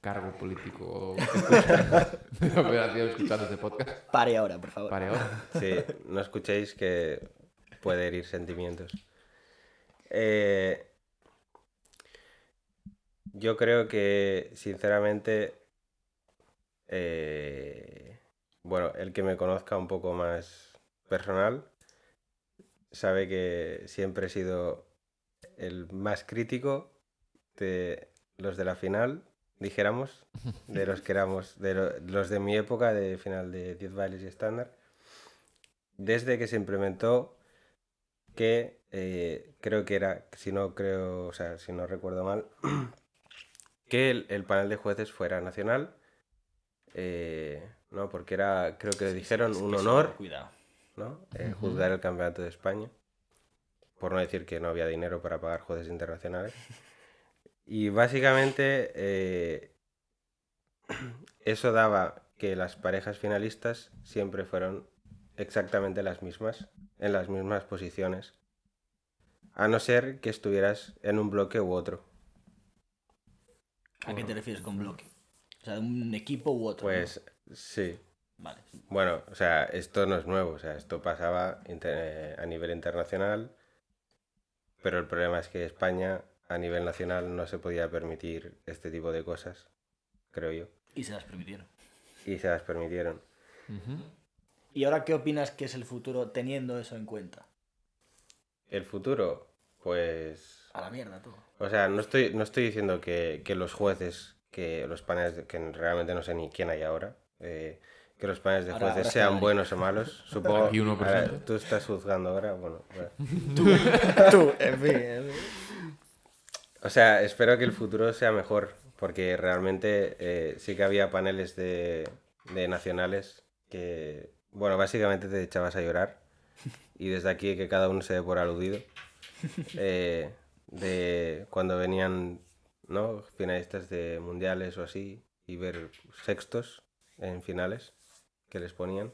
[0.00, 1.16] cargo político
[2.40, 4.90] de la operación escuchando este podcast, Pare ahora, por favor.
[4.90, 5.44] pare ahora.
[5.58, 5.74] Sí,
[6.06, 7.28] no escuchéis que
[7.82, 8.92] puede herir sentimientos.
[10.10, 10.92] Eh,
[13.32, 15.65] yo creo que, sinceramente,
[16.88, 18.20] eh,
[18.62, 20.78] bueno, el que me conozca un poco más
[21.08, 21.70] personal
[22.92, 24.86] sabe que siempre he sido
[25.56, 26.92] el más crítico
[27.56, 28.08] de
[28.38, 29.22] los de la final,
[29.58, 30.26] dijéramos,
[30.66, 34.22] de los que éramos, de lo- los de mi época de final de 10 bailes
[34.22, 34.72] y estándar,
[35.96, 37.38] desde que se implementó
[38.34, 42.46] que eh, creo que era, si no creo, o sea, si no recuerdo mal,
[43.88, 45.95] que el panel de jueces fuera nacional,
[46.98, 48.08] eh, ¿no?
[48.08, 50.48] Porque era, creo que le dijeron Sí, un sí, honor, Cuidado.
[50.96, 51.20] ¿no?
[51.34, 52.90] Eh, juzgar el campeonato de España,
[54.00, 56.54] por no decir que no había dinero para pagar jueces internacionales.
[57.66, 59.76] Y básicamente eh,
[61.40, 64.88] eso daba que las parejas finalistas siempre fueron
[65.36, 66.68] exactamente las mismas,
[66.98, 68.32] en las mismas posiciones,
[69.52, 72.04] a no ser que estuvieras en un bloque u otro.
[74.06, 75.04] ¿A qué te refieres con bloque?
[75.66, 76.86] O sea, de un equipo u otro.
[76.86, 76.94] ¿no?
[76.94, 77.20] Pues
[77.52, 77.98] sí,
[78.38, 78.60] Vale.
[78.88, 83.50] Bueno, o sea, esto no es nuevo, o sea, esto pasaba inter- a nivel internacional,
[84.80, 89.10] pero el problema es que España a nivel nacional no se podía permitir este tipo
[89.10, 89.66] de cosas,
[90.30, 91.66] creo yo, Y se las permitieron.
[92.26, 93.20] y se las permitieron.
[94.72, 97.44] ¿Y ahora qué opinas que es el futuro teniendo eso en cuenta?
[98.68, 99.50] El futuro,
[99.82, 101.36] pues, A la mierda todo.
[101.58, 105.44] o sea, no estoy, no estoy diciendo que, que los jueces, que los paneles, de-
[105.44, 107.78] que realmente no sé ni quién hay ahora, eh,
[108.18, 110.70] que los paneles de Ahora- jueces ahora sean buenos o malos, supongo.
[111.44, 112.82] Tú estás juzgando ahora, bueno.
[112.96, 113.10] bueno.
[114.30, 114.96] Tú, en fin.
[114.96, 115.40] en fin.
[116.82, 121.54] O sea, espero que el futuro sea mejor, porque realmente eh, sí que había paneles
[121.56, 122.08] de,
[122.54, 126.18] de nacionales que, bueno, básicamente te echabas a llorar.
[126.98, 128.78] Y desde aquí que cada uno se dé por aludido.
[129.76, 130.30] eh,
[130.68, 132.40] de cuando venían,
[132.88, 133.22] ¿no?
[133.36, 135.90] Finalistas de mundiales o así, y ver
[136.24, 136.82] sextos
[137.18, 137.92] en finales
[138.48, 139.12] que les ponían.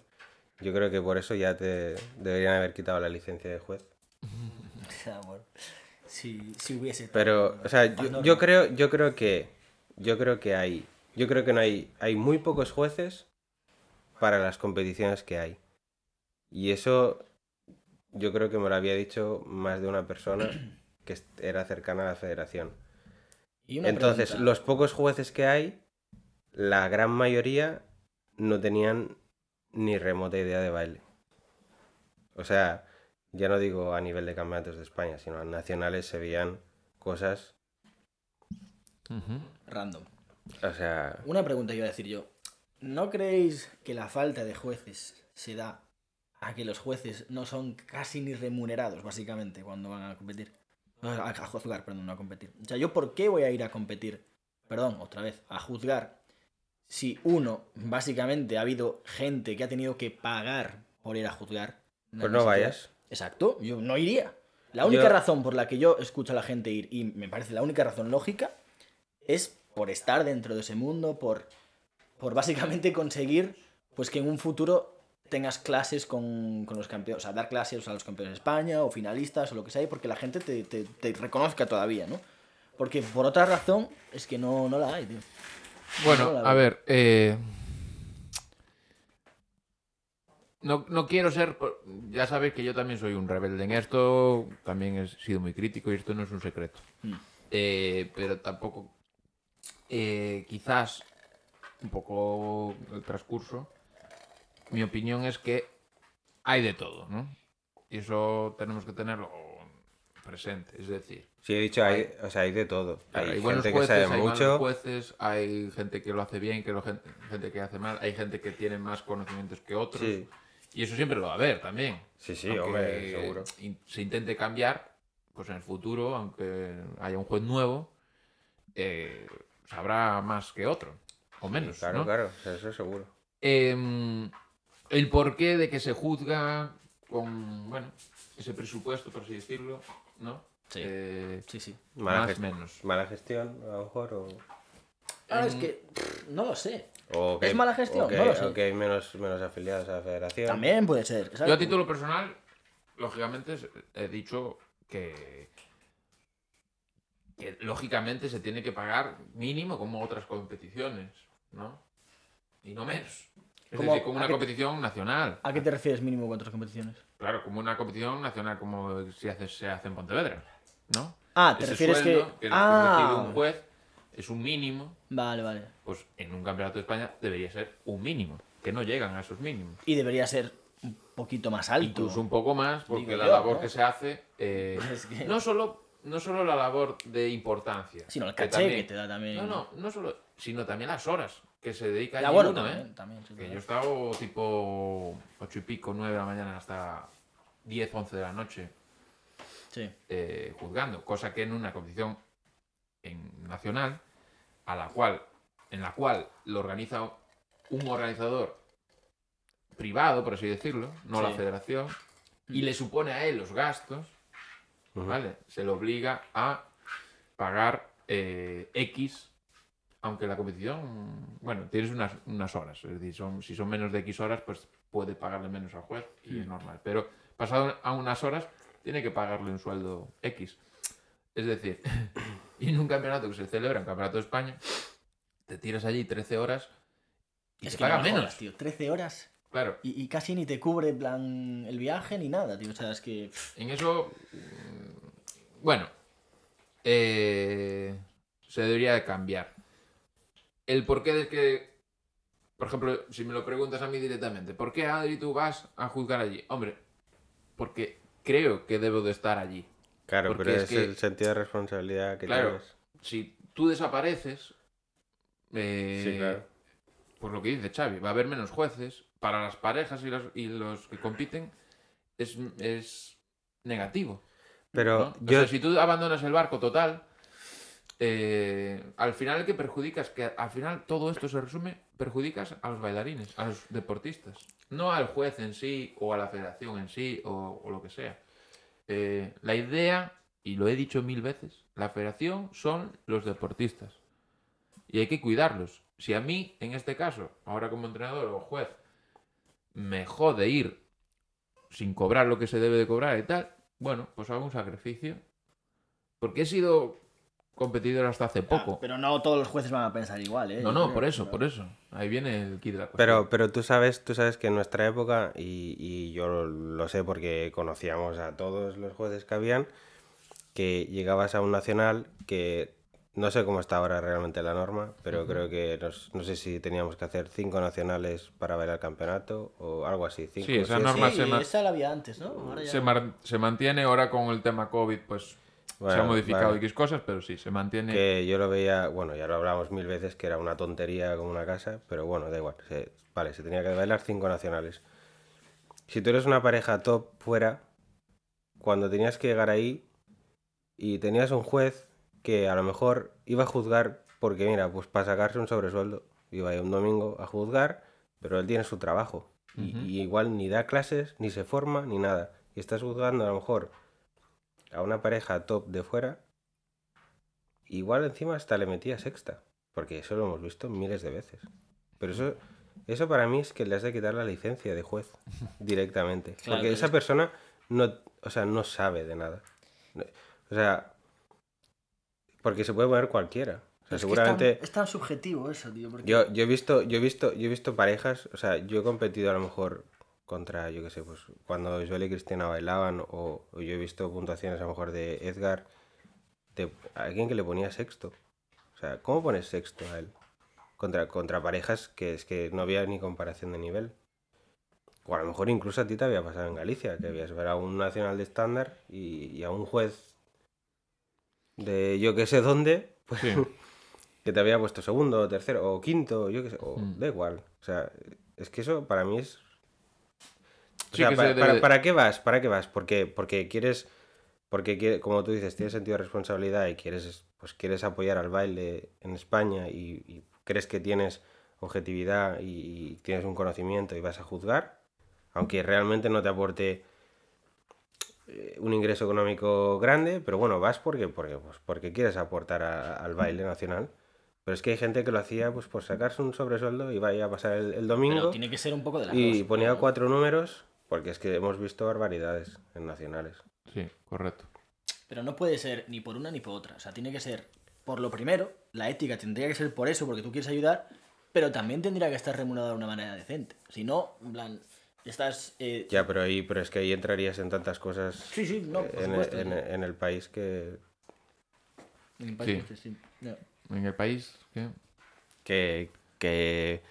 [0.60, 3.84] Yo creo que por eso ya te deberían haber quitado la licencia de juez.
[5.26, 5.42] Bueno,
[6.06, 7.08] si, si hubiese...
[7.08, 9.48] Pero, o sea, Ah, yo, yo creo, yo creo que,
[9.96, 13.26] yo creo que hay, yo creo que no hay, hay muy pocos jueces
[14.20, 15.56] para las competiciones que hay.
[16.50, 17.24] Y eso,
[18.12, 20.48] yo creo que me lo había dicho más de una persona
[21.04, 22.70] que era cercana a la federación.
[23.66, 24.44] Y una Entonces, pregunta.
[24.50, 25.82] los pocos jueces que hay,
[26.52, 27.82] la gran mayoría
[28.36, 29.16] no tenían
[29.72, 31.00] ni remota idea de baile.
[32.34, 32.84] O sea,
[33.32, 36.60] ya no digo a nivel de campeonatos de España, sino a nacionales se veían
[36.98, 37.54] cosas,
[39.66, 40.04] Random.
[40.62, 42.26] o sea, Una pregunta iba a decir yo.
[42.80, 45.84] ¿No creéis que la falta de jueces se da
[46.40, 50.52] a que los jueces no son casi ni remunerados, básicamente, cuando van a competir?
[51.02, 52.52] A, a juzgar, perdón, no a competir.
[52.62, 54.24] O sea, ¿yo por qué voy a ir a competir?
[54.68, 56.20] Perdón, otra vez, a juzgar.
[56.86, 61.80] Si uno, básicamente, ha habido gente que ha tenido que pagar por ir a juzgar.
[62.18, 62.90] pues no vayas.
[63.10, 64.32] Exacto, yo no iría.
[64.72, 67.28] La única Yo- razón por la que yo escucho a la gente ir, y me
[67.28, 68.52] parece la única razón lógica,
[69.26, 71.48] es por estar dentro de ese mundo, por,
[72.18, 73.56] por básicamente conseguir
[73.94, 74.91] pues que en un futuro
[75.32, 78.82] tengas clases con, con los campeones, o sea, dar clases a los campeones de España
[78.84, 82.20] o finalistas o lo que sea, porque la gente te, te- te reconozca todavía, ¿no?
[82.76, 85.18] Porque por otra razón es que no, no la hay, tío.
[86.04, 87.36] Bueno, No, a ver, eh,
[90.60, 91.56] no, no quiero ser,
[92.10, 95.90] ya sabéis que yo también soy un rebelde en esto, también he sido muy crítico
[95.90, 96.78] y esto no es un secreto.
[97.02, 97.14] Mm.
[97.50, 98.92] Eh, pero tampoco,
[99.88, 101.02] eh, quizás
[101.82, 103.68] un poco el transcurso,
[104.72, 105.64] mi opinión es que
[106.42, 107.34] hay de todo, ¿no?
[107.90, 109.30] Y eso tenemos que tenerlo
[110.24, 113.00] presente, es decir, Sí, he dicho, hay, o sea, hay de todo.
[113.10, 114.58] Claro, hay, buenos gente que jueces, sabe hay malos mucho.
[114.58, 118.14] jueces, hay gente que lo hace bien, que lo, gente, gente que hace mal, hay
[118.14, 120.00] gente que tiene más conocimientos que otros.
[120.00, 120.28] Sí,
[120.72, 122.00] Y eso siempre lo va a haber también.
[122.16, 123.44] sí, sí, Aunque hombre, seguro.
[123.86, 124.94] se intente cambiar,
[125.34, 127.92] pues en el futuro, aunque haya un juez nuevo,
[128.76, 129.26] eh,
[129.66, 130.94] sabrá más que otro,
[131.40, 131.80] o menos.
[131.80, 132.04] Claro, ¿no?
[132.04, 133.04] claro, eso seguro.
[133.40, 134.30] Em,
[134.92, 136.72] el porqué de que se juzga
[137.08, 137.90] con, bueno,
[138.38, 139.80] ese presupuesto, por así decirlo,
[140.20, 140.42] ¿no?
[140.68, 140.80] Sí.
[140.84, 141.76] Eh, Sí, sí.
[141.96, 142.84] Mala, más gest- menos.
[142.84, 144.28] mala gestión, a lo mejor, o...
[145.28, 146.88] Ahora es que pff, no lo sé.
[147.40, 148.10] ¿Es mala gestión?
[148.10, 148.44] No lo sé.
[148.44, 150.46] o que hay menos, menos afiliados a la federación.
[150.46, 151.26] También puede ser.
[151.36, 151.48] ¿sabes?
[151.48, 152.34] Yo a título personal,
[152.98, 153.56] lógicamente,
[153.94, 155.48] he dicho que,
[157.38, 161.10] que lógicamente se tiene que pagar mínimo como otras competiciones,
[161.52, 161.78] ¿no?
[162.62, 163.26] Y no menos.
[163.72, 165.38] Es ¿Cómo- decir, como una competición nacional.
[165.42, 166.94] ¿A qué te refieres mínimo con otras competiciones?
[167.16, 170.44] Claro, como una competición nacional como si hace, se hace en Pontevedra,
[170.94, 171.14] ¿no?
[171.34, 172.32] Ah, te Ese refieres sueldo que...
[172.32, 173.56] que, que Ah, un juez
[174.12, 175.62] es un mínimo, vale, vale.
[175.84, 179.40] pues en un campeonato de España debería ser un mínimo, que no llegan a esos
[179.40, 179.74] mínimos.
[179.86, 180.52] Y debería ser
[180.82, 181.86] un poquito más alto.
[182.02, 183.60] Incluso un poco más, porque Digo la yo, labor ¿no?
[183.62, 188.26] que se hace, eh, Es que- no, solo, no solo la labor de importancia, Sino
[188.26, 189.36] el que caché también- que te da también.
[189.36, 192.86] No, no, no solo, sino también las horas que se dedica allí bueno, uno, también,
[192.88, 192.92] ¿eh?
[192.94, 197.08] también, sí, Que yo he estado tipo ocho y pico, nueve de la mañana hasta
[197.64, 198.70] 10, 11 de la noche
[199.70, 199.88] Sí.
[200.08, 202.18] eh, juzgando, cosa que en una competición
[203.02, 204.00] en nacional,
[204.66, 205.22] a la cual,
[205.70, 207.10] en la cual lo organiza
[207.70, 208.60] un organizador
[209.76, 211.22] privado, por así decirlo, no Sí.
[211.24, 211.86] la federación,
[212.48, 214.06] y le supone a él los gastos.
[214.94, 215.38] ¿vale?
[215.48, 216.64] Se le obliga a
[217.36, 219.30] pagar eh, X,
[220.02, 224.00] aunque la competición, bueno, tienes unas, unas horas, es decir, son, si son menos de
[224.00, 226.80] X horas, pues puede pagarle menos al juez y es normal.
[226.82, 228.46] Pero pasado a unas horas,
[228.82, 230.58] tiene que pagarle un sueldo X.
[231.34, 231.80] Es decir,
[232.58, 234.56] y en un campeonato que se celebra, un campeonato de España,
[235.46, 236.68] te tiras allí 13 horas
[237.60, 238.24] y es te que no pagan me menos.
[238.24, 238.54] jodas, tío.
[238.54, 242.58] 13 horas Claro, y, y casi ni te cubre en plan el viaje ni nada,
[242.58, 242.70] tío.
[242.70, 243.30] O sea, es que.
[243.56, 245.86] En eso, mm, bueno,
[246.82, 247.94] eh,
[248.48, 249.52] se debería de cambiar.
[250.72, 251.70] El porqué de que,
[252.56, 255.88] por ejemplo, si me lo preguntas a mí directamente, ¿por qué Adri tú vas a
[255.88, 256.42] juzgar allí?
[256.48, 256.76] Hombre,
[257.56, 259.66] porque creo que debo de estar allí.
[260.06, 262.50] Claro, Porque pero es es, que- el sentido de responsabilidad que Claro.
[262.58, 262.76] tienes.
[263.02, 264.54] Si tú desapareces,
[265.52, 266.46] eh, Sí, claro.
[267.18, 269.04] por lo que dice Xavi, va a haber menos jueces.
[269.20, 271.52] Para las parejas y los, y los que compiten
[272.18, 273.18] es, es
[273.64, 274.22] negativo.
[274.72, 275.06] Pero ¿no?
[275.10, 277.04] O yo, sea, si tú abandonas el barco total,
[277.98, 282.70] eh, al final el que perjudicas, que al final todo esto se resume, perjudicas a
[282.70, 284.36] los bailarines, a los deportistas,
[284.70, 288.18] no al juez en sí o a la federación en sí o, lo que sea.
[288.88, 293.92] Eh, la idea, y lo he dicho mil veces, la federación son los deportistas
[294.88, 295.82] y hay que cuidarlos.
[295.98, 298.68] Si a mí, en este caso, ahora como entrenador o juez,
[299.74, 300.82] me jode ir
[301.70, 305.16] sin cobrar lo que se debe de cobrar y tal, bueno, pues hago un sacrificio.
[306.18, 307.01] Porque he sido
[307.54, 308.72] competidor hasta hace poco.
[308.74, 310.62] ah, pero no todos los jueces van a pensar igual, ¿eh?
[310.62, 310.94] no, no, creo.
[310.94, 311.64] por eso, por eso.
[311.90, 312.96] Ahí viene el kit de la cuestión.
[312.96, 317.04] pero, pero tú sabes, tú sabes que en nuestra época, y, y yo lo, sé
[317.04, 319.66] porque conocíamos a todos los jueces que habían,
[320.54, 322.74] que llegabas a un nacional que
[323.14, 326.60] no sé cómo está ahora realmente la norma, pero creo que nos- no sé si
[326.60, 330.26] teníamos que hacer cinco nacionales para ver el campeonato o algo así.
[330.32, 332.28] Cinco, Sí, esa norma Sí, se ma- esa la había antes, ¿no?
[332.28, 332.84] Ahora ya se, no.
[332.84, 335.36] mar- se mantiene ahora con el tema COVID, pues
[335.90, 336.58] se han modificado vale.
[336.58, 337.92] X cosas, pero sí, se mantiene.
[337.92, 341.30] Que yo lo veía, bueno, ya lo hablamos mil veces, que era una tontería como
[341.30, 342.54] una casa, pero bueno, da igual.
[342.68, 344.82] se- vale, se tenía que bailar cinco nacionales.
[345.86, 347.62] Si tú eres una pareja top fuera,
[348.58, 349.84] cuando tenías que llegar ahí
[350.76, 351.88] y tenías un juez
[352.22, 356.50] que a lo mejor iba a juzgar, porque mira, pues para sacarse un sobresueldo, iba
[356.50, 357.82] a ir un domingo a juzgar,
[358.20, 359.30] pero él tiene su trabajo.
[359.54, 362.32] Y igual ni da clases, ni se forma, ni nada.
[362.54, 363.70] Y estás juzgando a lo mejor
[364.72, 366.18] a una pareja top de fuera,
[367.66, 369.42] igual encima hasta le metía sexta,
[369.74, 371.40] porque eso lo hemos visto miles de veces.
[371.98, 372.34] Pero eso,
[372.86, 375.10] eso para mí es que le has de quitar la licencia de juez
[375.60, 376.34] directamente.
[376.34, 377.30] Claro, porque esa es- persona
[377.68, 377.92] no,
[378.22, 379.42] o sea, no sabe de nada.
[380.50, 380.92] O sea,
[382.42, 383.62] porque se puede poner cualquiera.
[383.84, 384.50] O sea, Es seguramente...
[384.50, 385.88] Es tan, es tan subjetivo eso, tío.
[385.90, 386.04] Porque...
[386.10, 388.82] Yo, yo he visto, yo he visto, yo he visto parejas, o sea, yo he
[388.82, 389.84] competido a lo mejor
[390.32, 394.10] contra, yo qué sé, pues cuando Joel y Cristina bailaban, o, o yo he visto
[394.10, 395.64] puntuaciones a lo mejor de Edgar,
[396.56, 398.12] de alguien que le ponía sexto.
[398.74, 400.08] O sea, ¿cómo pones sexto a él?
[400.78, 403.92] Contra, contra parejas que es que no había ni comparación de nivel.
[405.04, 407.48] O a lo mejor incluso a ti te había pasado en Galicia, que habías ver
[407.48, 410.14] a un nacional de estándar y, y a un juez
[411.56, 413.28] de yo que sé dónde, pues Sí.
[414.24, 416.98] que te había puesto segundo, o tercero, o quinto, yo qué sé, o Mm.
[417.00, 417.42] da igual.
[417.60, 417.90] O sea,
[418.36, 419.38] es que eso para mí es.
[420.92, 422.20] O Sí sea, que pa- se para, debe- ¿para qué vas?
[422.20, 422.66] ¿Para qué vas?
[422.68, 423.88] Porque, porque quieres.
[424.48, 428.90] Porque, como tú dices, tienes sentido de responsabilidad y quieres, pues, quieres apoyar al baile
[429.00, 431.22] en España y, y crees que tienes
[431.60, 434.82] objetividad y, y tienes un conocimiento y vas a juzgar,
[435.32, 436.84] aunque realmente no te aporte
[438.26, 442.96] eh, un ingreso económico grande, pero bueno, vas porque, porque, pues, porque quieres aportar a-
[442.96, 443.88] al baile nacional.
[444.44, 447.26] Pero es que hay gente que lo hacía pues por sacarse un sobresueldo y vaya
[447.26, 449.48] a pasar el, el Pero domingo tiene que ser un poco de las y dos,
[449.48, 449.78] ponía ¿no?
[449.78, 453.34] cuatro números, porque es que hemos visto barbaridades en nacionales.
[453.72, 454.44] Sí, correcto.
[455.08, 456.76] Pero no puede ser ni por una ni por otra.
[456.76, 457.48] O sea, tiene que ser
[457.86, 460.90] por lo primero, la ética tendría que ser por eso, porque tú quieres ayudar,
[461.32, 463.56] pero también tendría que estar remunerado de una manera decente.
[463.70, 464.60] Si no, en plan,
[465.06, 465.56] estás...
[465.60, 468.84] eh, Ya, pero ahí, pero es que ahí entrarías en tantas cosas Sí, sí, no,
[468.84, 469.58] por en, supuesto, en- sí.
[469.68, 470.76] en el país que,
[472.18, 472.96] en el país este, sí.
[473.70, 474.68] En el país, ¿qué?
[475.42, 476.82] que, que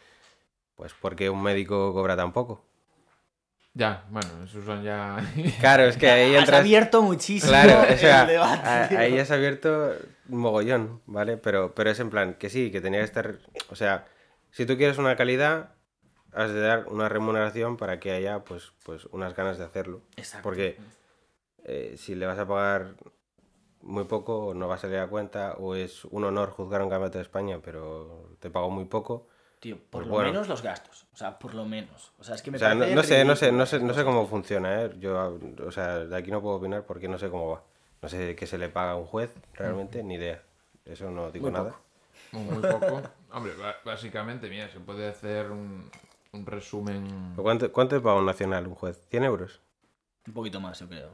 [0.75, 2.65] pues porque un médico cobra tan poco.
[3.73, 5.17] Ya, bueno, esos son ya...
[5.59, 6.59] Claro, es que ahí Has entras...
[6.59, 9.93] abierto muchísimo Claro, o el sea, debate, ahí has abierto
[10.27, 11.37] un mogollón, ¿vale?
[11.37, 13.35] Pero, pero es en plan que sí, que tenía que estar.
[13.69, 14.05] O sea,
[14.51, 15.71] si tú quieres una calidad,
[16.33, 20.01] has de dar una remuneración para que haya, pues, pues unas ganas de hacerlo.
[20.17, 20.43] Exacto.
[20.43, 20.77] Porque
[21.63, 22.95] eh, si le vas a pagar
[23.81, 26.89] muy poco, no va a salir a cuenta, o es un honor juzgar a un
[26.89, 29.27] campeonato de España, pero te pago muy poco.
[29.61, 30.29] Tío, por Pues lo bueno.
[30.31, 31.05] menos los gastos.
[31.13, 32.11] O sea, por lo menos.
[32.19, 33.79] O sea, es que me O sea, no, parece no sé, no sé, no sé,
[33.79, 34.91] no sé cómo funciona, ¿eh?
[34.99, 37.63] Yo, o sea, de aquí no puedo opinar porque no sé cómo va.
[38.01, 40.41] No sé qué se le paga a un juez, realmente, ni idea.
[40.83, 41.75] Eso no digo Muy nada.
[42.31, 42.43] poco.
[42.43, 43.01] Muy poco.
[43.31, 43.53] Hombre,
[43.85, 45.89] básicamente, mira, se puede hacer un,
[46.31, 47.05] un resumen...
[47.35, 48.99] ¿Pero ¿Cuánto, ¿Cuánto te paga un nacional un juez?
[49.11, 49.61] ¿100 euros?
[50.25, 51.09] Un poquito más, yo creo.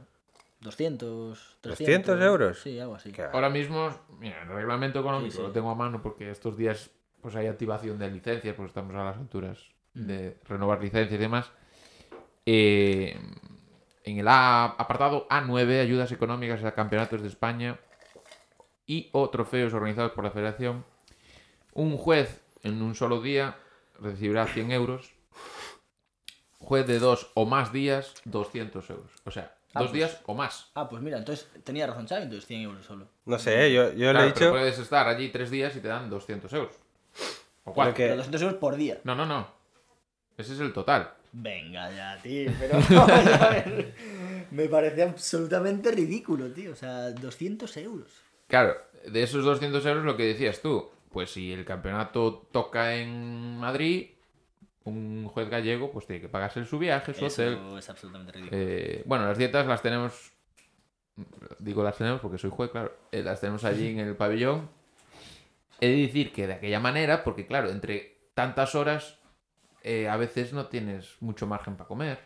[0.60, 1.78] 200, 300.
[1.78, 2.60] 200 euros.
[2.60, 3.12] Sí, algo así.
[3.32, 5.42] Ahora mismo, mira, el reglamento económico Sí, sí.
[5.42, 6.90] lo tengo a mano porque estos días
[7.20, 9.58] pues hay activación de licencias, porque estamos a las alturas
[9.94, 10.06] Mm.
[10.06, 11.50] de renovar licencias y demás.
[12.46, 13.18] Eh,
[14.04, 17.78] en el A- apartado A9, ayudas económicas a campeonatos de España
[18.86, 20.84] y o trofeos organizados por la federación,
[21.74, 23.56] un juez en un solo día
[24.00, 25.12] recibirá 100 euros,
[26.58, 29.10] juez de dos o más días, 200 euros.
[29.24, 30.70] O sea, Ah, dos pues- días o más.
[30.74, 33.06] Ah, pues mira, entonces tenía razón Xavi, entonces 100 euros solo.
[33.26, 33.72] No sé, ¿eh?
[33.74, 34.50] yo, yo le Claro, he pero dicho...
[34.50, 36.74] puedes estar allí tres días y te dan 200 euros.
[37.68, 37.94] O cuatro.
[37.94, 38.98] que- Pero 200 euros por día.
[39.04, 39.48] No, no, no.
[40.36, 41.10] Ese es el total.
[41.32, 43.94] Venga ya, tío, pero vamos a ver.
[44.50, 46.72] Me parece absolutamente ridículo, tío.
[46.72, 48.08] O sea, 200 euros.
[48.46, 48.74] Claro,
[49.06, 50.88] de esos 200 euros lo que decías tú.
[51.10, 54.08] Pues si el campeonato toca en Madrid,
[54.84, 57.58] un juez gallego pues tiene que pagarse su viaje, su Eso hotel.
[57.78, 58.56] es absolutamente ridículo.
[58.60, 60.32] Eh, bueno, las dietas las tenemos...
[61.58, 62.94] Digo las tenemos porque soy juez, claro.
[63.10, 64.68] eh, las tenemos allí en el pabellón.
[65.80, 69.18] He de decir que de aquella manera, porque claro, entre tantas horas
[69.82, 72.18] eh, a veces no tienes mucho margen para comer.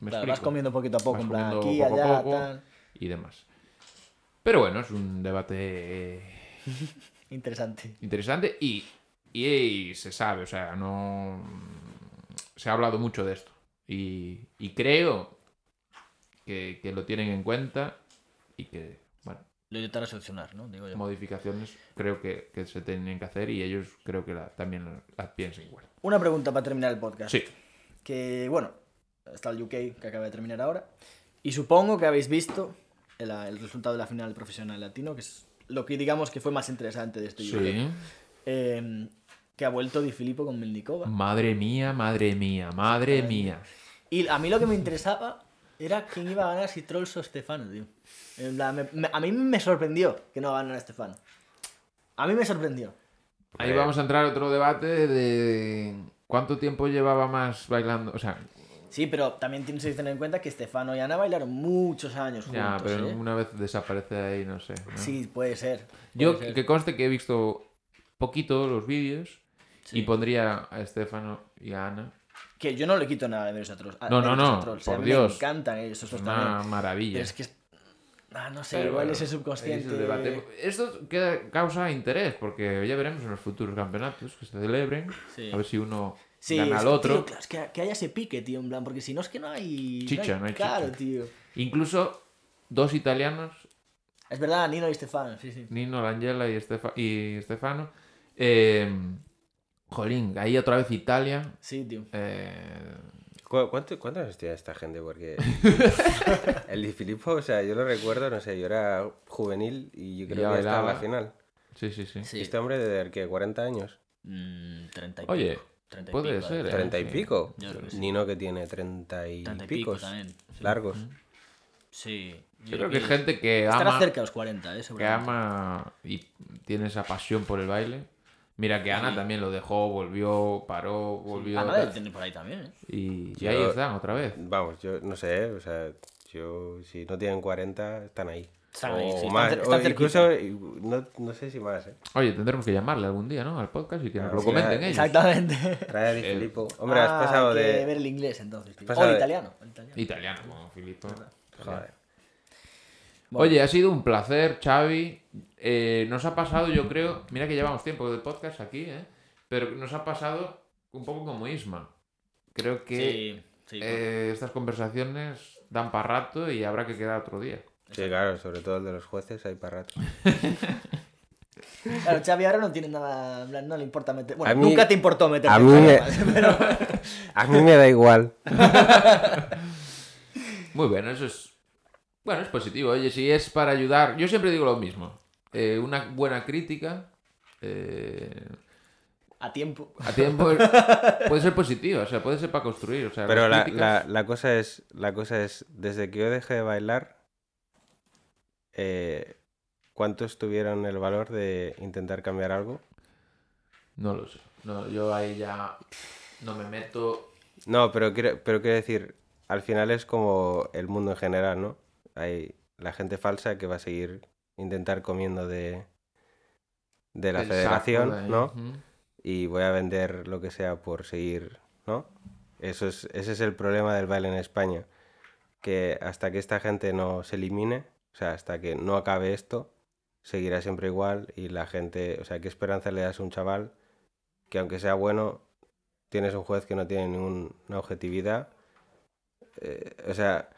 [0.00, 2.30] ¿Me Claro, vas comiendo poquito a poco, Vas en plan, aquí, poco allá, poco.
[2.32, 2.62] tal.
[2.94, 3.46] y demás.
[4.42, 6.22] Pero bueno, es un debate
[7.30, 7.96] Interesante.
[8.00, 8.84] interesante y,
[9.32, 11.42] y se sabe, o sea, no...
[12.54, 13.52] Se ha hablado mucho de esto.
[13.88, 15.38] Y, y creo
[16.44, 17.96] que, que lo tienen en cuenta
[18.56, 19.00] y que,
[19.70, 20.68] Lo intentaré solucionar, ¿no?
[20.68, 20.96] Digo yo.
[20.96, 25.28] modificaciones creo que, que se tienen que hacer y ellos creo que la- también las
[25.30, 25.84] piensan igual.
[26.02, 27.32] Una pregunta para terminar el podcast.
[27.32, 27.42] Sí,
[28.04, 28.70] Que, bueno,
[29.34, 30.88] está el UK que acaba de terminar ahora.
[31.42, 32.74] Y supongo que habéis visto
[33.18, 36.52] el, el resultado de la final profesional latino, que es lo que digamos que fue
[36.52, 37.62] más interesante de este UK.
[37.62, 37.88] sí.
[38.46, 39.08] Eh,
[39.56, 41.06] que ha vuelto Di Filippo con Mendikova.
[41.06, 43.62] Madre mía, madre mía, madre mía.
[44.10, 45.45] Y a mí lo que me interesaba
[45.78, 47.84] era quién iba a ganar si Trolls o Stefano, tío.
[48.52, 51.14] Me- me- a mí me sorprendió que no ganara Stefano.
[52.16, 52.92] A mí me sorprendió.
[53.58, 55.94] Ahí vamos a entrar a otro debate de
[56.26, 58.12] cuánto tiempo llevaba más bailando.
[58.14, 58.38] O sea,
[58.88, 62.46] Sí, pero también tienes que tener en cuenta que Stefano y Ana bailaron muchos años
[62.46, 62.62] juntos.
[62.62, 63.14] ya, pero ¿eh?
[63.14, 64.74] una vez desaparece ahí, no sé.
[64.90, 64.96] ¿no?
[64.96, 65.86] Sí, puede ser.
[66.14, 66.54] Yo, puede ser.
[66.54, 67.66] que conste que he visto
[68.16, 69.40] poquito los vídeos
[69.84, 69.98] Sí.
[69.98, 72.12] y pondría a Estefano y a Ana.
[72.58, 73.98] Que yo no le quito nada de méritos a Trolls.
[74.10, 74.84] No, no, no, Trolls.
[74.84, 75.30] por a mí Dios.
[75.32, 76.70] Me encantan esos Es dos una también.
[76.70, 77.12] maravilla.
[77.14, 77.42] Pero es que.
[77.42, 77.56] es-
[78.38, 79.86] Ah, no sé, Pero igual bueno, ese subconsciente.
[79.86, 80.44] es el debate.
[80.60, 85.06] Esto queda- causa interés porque ya veremos en los futuros campeonatos que se celebren.
[85.34, 85.50] Sí.
[85.52, 87.14] A ver si uno Sí, gana al otro.
[87.14, 89.30] tío, claro, es que, que haya ese pique, tío, en plan, porque si no es
[89.30, 90.04] que no hay.
[90.06, 90.98] Chicha, no hay Claro, chicha.
[90.98, 91.24] tío.
[91.54, 92.22] Incluso
[92.68, 93.52] dos italianos,
[94.28, 95.66] Es verdad, Nino y Stefano, sí, sí.
[95.70, 97.90] Nino Langella y, Estefa- y Stefano.
[98.36, 98.92] Eh,
[99.88, 101.52] jolín, ahí otra vez Italia.
[101.60, 102.04] Sí, tío.
[102.12, 102.52] Eh,
[103.44, 105.00] ¿Cu- ¿Cuánto, ¿Cuántos años tiene esta gente?
[105.00, 105.36] Porque
[106.68, 110.26] el Di Filippo, o sea, yo lo recuerdo, no sé, yo era juvenil y yo
[110.26, 111.32] creo Ya que estaba en la final.
[111.76, 112.24] sí, sí, sí.
[112.24, 112.40] Sí.
[112.40, 115.62] Este hombre de que 40 años, Mm, 30 y Oye, pico.
[115.88, 116.68] 30 y puede pico, ser, eh.
[116.68, 116.72] eh.
[116.72, 117.10] 30 y sí.
[117.12, 117.54] pico.
[117.58, 117.98] Yo creo que sí.
[118.00, 120.00] Nino que tiene 30 y 30 y pico picos.
[120.00, 120.28] también.
[120.30, 120.34] Sí.
[120.64, 120.98] Largos.
[121.90, 122.34] Sí.
[122.64, 124.82] Yo creo que es gente que Estará ama, cerca de los 40, ¿eh?
[124.98, 126.18] que ama y
[126.64, 128.02] tiene esa pasión por el baile.
[128.58, 131.60] Mira que Ana también lo dejó, volvió, paró, volvió.
[131.60, 132.70] Ana debe tener por ahí también, ¿eh?
[132.88, 134.32] y, y Yo- ahí están otra vez.
[134.38, 135.50] Vamos, yo no sé, ¿eh?
[135.52, 135.88] o sea,
[136.32, 138.48] yo si no tienen 40, están ahí.
[138.72, 141.86] Están o ahí, sí, están más, o están incluso, y- no, no sé si más,
[141.86, 141.94] ¿eh?
[142.14, 143.58] Oye, tendremos que llamarle algún día, ¿no?
[143.60, 144.88] Al podcast y que nos Ah, lo sí, comenten ah, ellos.
[144.90, 145.56] Exactamente.
[145.86, 146.68] Trae a Di El- Filippo.
[146.78, 147.84] Hombre, Ah, has pasado hay que de...
[147.86, 148.74] ver el inglés entonces.
[148.78, 149.52] O el de- italiano.
[149.62, 150.00] el italiano.
[150.02, 151.08] Italiano, como Filippo.
[151.62, 151.90] Joder.
[153.32, 155.20] Oye, ha sido un placer, Xavi.
[155.68, 159.04] Eh, nos ha pasado, yo creo, mira que llevamos tiempo de podcast aquí, ¿eh?
[159.48, 160.60] pero nos ha pasado
[160.92, 161.90] un poco como Isma.
[162.52, 163.80] Creo que Sí, sí.
[163.82, 167.60] eh, estas conversaciones dan para rato y habrá que quedar otro día.
[167.90, 169.94] Sí, claro, sobre todo el de los jueces, hay para rato.
[172.04, 174.36] Claro, Xavi ahora no tiene nada, no le importa meter.
[174.36, 175.50] Bueno, A mí- nunca te importó meter.
[175.50, 176.00] a mí me-
[177.34, 178.32] A mí me da igual.
[180.74, 181.50] Muy bueno, eso es.
[182.24, 182.90] Bueno, es positivo.
[182.90, 184.16] Oye, si es para ayudar.
[184.16, 185.18] Yo siempre digo lo mismo.
[185.58, 187.08] Eh, una buena crítica.
[187.62, 188.44] eh,
[189.40, 189.94] A tiempo.
[190.00, 190.44] a tiempo
[191.28, 193.06] puede ser positiva, o sea, puede ser para construir.
[193.06, 196.30] O sea, Pero la, críticas- la- la cosa es, la cosa es, desde que yo
[196.30, 197.16] dejé de bailar,
[198.74, 199.36] eh,
[199.92, 202.80] ¿cuántos tuvieron el valor de intentar cambiar algo?
[203.96, 204.38] No lo sé.
[204.64, 205.78] No, yo ahí ya
[206.42, 207.32] no me meto.
[207.66, 209.14] No, pero quiero, pero quiero decir,
[209.48, 211.78] al final es como el mundo en general, ¿no?
[212.14, 214.20] Hay la gente falsa que va a seguir
[214.56, 215.84] intentar comiendo de,
[217.14, 218.28] de la el federación, de.
[218.28, 218.52] ¿no?
[219.22, 222.06] Y voy a vender lo que sea por seguir, ¿no?
[222.58, 224.86] Eso es, ese es el problema del baile en España,
[225.60, 229.72] que hasta que esta gente no se elimine, o sea, hasta que no acabe esto,
[230.22, 233.72] seguirá siempre igual y la gente, o sea, ¿qué esperanza le das a un chaval
[234.48, 235.42] que aunque sea bueno,
[236.08, 238.48] tienes un juez que no tiene ninguna objetividad?
[239.60, 240.50] Eh, o sea,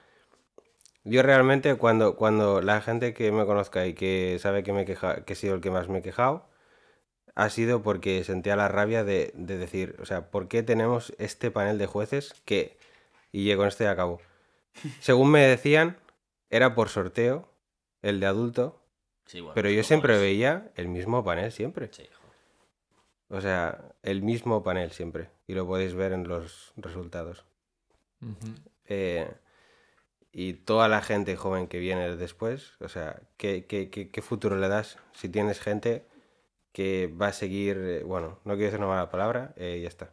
[1.09, 4.85] yo realmente cuando, cuando la gente que me conozca y que sabe que me he
[4.85, 6.47] queja- que he sido el que más me he quejado,
[7.35, 11.51] ha sido porque sentía la rabia de, de decir, o sea, ¿por qué tenemos este
[11.51, 12.77] panel de jueces que,
[13.33, 14.21] y llego este a cabo,
[15.01, 15.97] según me decían,
[16.51, 17.49] era por sorteo,
[18.03, 18.81] el de adulto,
[19.27, 21.91] Sí, bueno, pero yo siempre veía el mismo panel, siempre.
[21.93, 22.09] Sí.
[23.29, 27.45] O sea, el mismo panel siempre, y lo podéis ver en los resultados.
[28.23, 28.55] Ujú.
[28.87, 29.29] Eh,
[30.33, 34.57] y toda la gente joven que viene después, o sea, ¿qué, qué, qué- qué futuro
[34.57, 36.07] le das si tienes gente
[36.73, 40.13] que va a seguir, eh, bueno, no quiero decir una mala palabra, eh, ya está,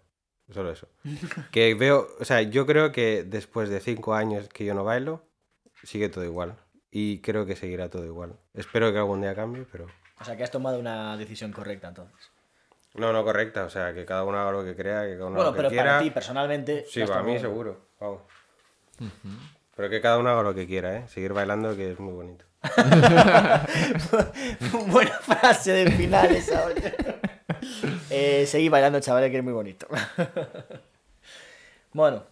[0.51, 0.87] solo eso.
[1.51, 5.23] que veo, o sea, yo creo que después de cinco años que yo no bailo,
[5.83, 6.55] sigue todo igual.
[6.89, 8.39] Y creo que seguirá todo igual.
[8.53, 9.85] Espero que algún día cambie, pero...
[10.21, 12.31] O sea, que has tomado una decisión correcta entonces.
[12.93, 15.35] No, no correcta, o sea, que cada uno haga lo que crea, que cada uno
[15.35, 15.89] Bueno, haga lo pero que quiera.
[15.91, 16.85] para ti personalmente.
[16.87, 17.89] Sí, para mí seguro.
[17.99, 18.21] vamos.
[19.75, 21.03] Pero que cada uno haga lo que quiera, ¿eh?
[21.07, 22.45] Seguir bailando, que es muy bonito.
[24.87, 26.93] Buena frase de final esa, oye.
[28.09, 29.87] eh, seguí bailando, chavales, que es muy bonito.
[31.93, 32.23] bueno,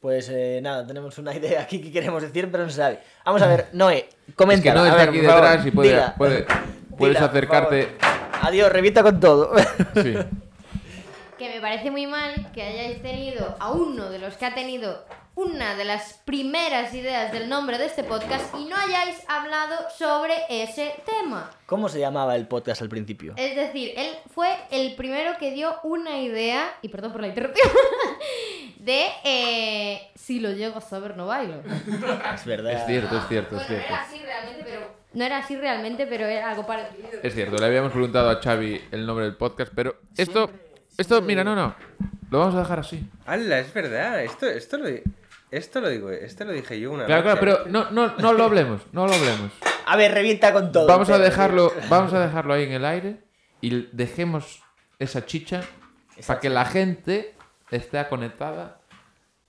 [0.00, 2.98] pues eh, nada, tenemos una idea aquí que queremos decir, pero no se sabe.
[3.24, 4.68] Vamos a ver, Noé, comenta.
[4.68, 6.14] Es que no a está ver, aquí por favor, detrás y puede, dila.
[6.16, 6.46] puede-
[6.96, 7.88] puedes Dila, acercarte.
[8.42, 9.52] Adiós, revienta con todo.
[10.02, 10.14] Sí.
[11.42, 15.04] Que me parece muy mal que hayáis tenido a uno de los que ha tenido
[15.34, 20.34] una de las primeras ideas del nombre de este podcast y no hayáis hablado sobre
[20.48, 21.50] ese tema.
[21.66, 23.34] ¿Cómo se llamaba el podcast al principio?
[23.36, 27.68] Es decir, él fue el primero que dio una idea, y perdón por la interrupción,
[28.76, 31.60] de eh, si lo llego a saber no bailo.
[32.36, 32.70] Es verdad.
[32.70, 33.88] Es cierto, es cierto, es Bueno, no cierto.
[33.88, 35.02] era así realmente, pero...
[35.14, 37.08] No era así realmente, pero era algo parecido.
[37.20, 40.48] Es cierto, le habíamos preguntado a Xavi el nombre del podcast, pero esto,
[40.98, 41.74] esto, mira, no, no,
[42.30, 43.08] lo vamos a dejar así.
[43.26, 43.58] ¡Hala!
[43.60, 44.22] Es verdad.
[44.22, 44.86] Esto, esto, lo,
[45.50, 47.60] esto lo digo, esto lo dije yo una Claro, claro, noche.
[47.64, 49.50] pero no, no, no lo hablemos, no lo hablemos.
[49.86, 50.86] A ver, revienta con todo.
[50.86, 53.20] Vamos a pero- dejarlo, vamos a dejarlo ahí en el aire
[53.60, 54.62] y dejemos
[54.98, 55.62] esa chicha
[56.26, 57.34] para que la gente
[57.70, 58.78] esté conectada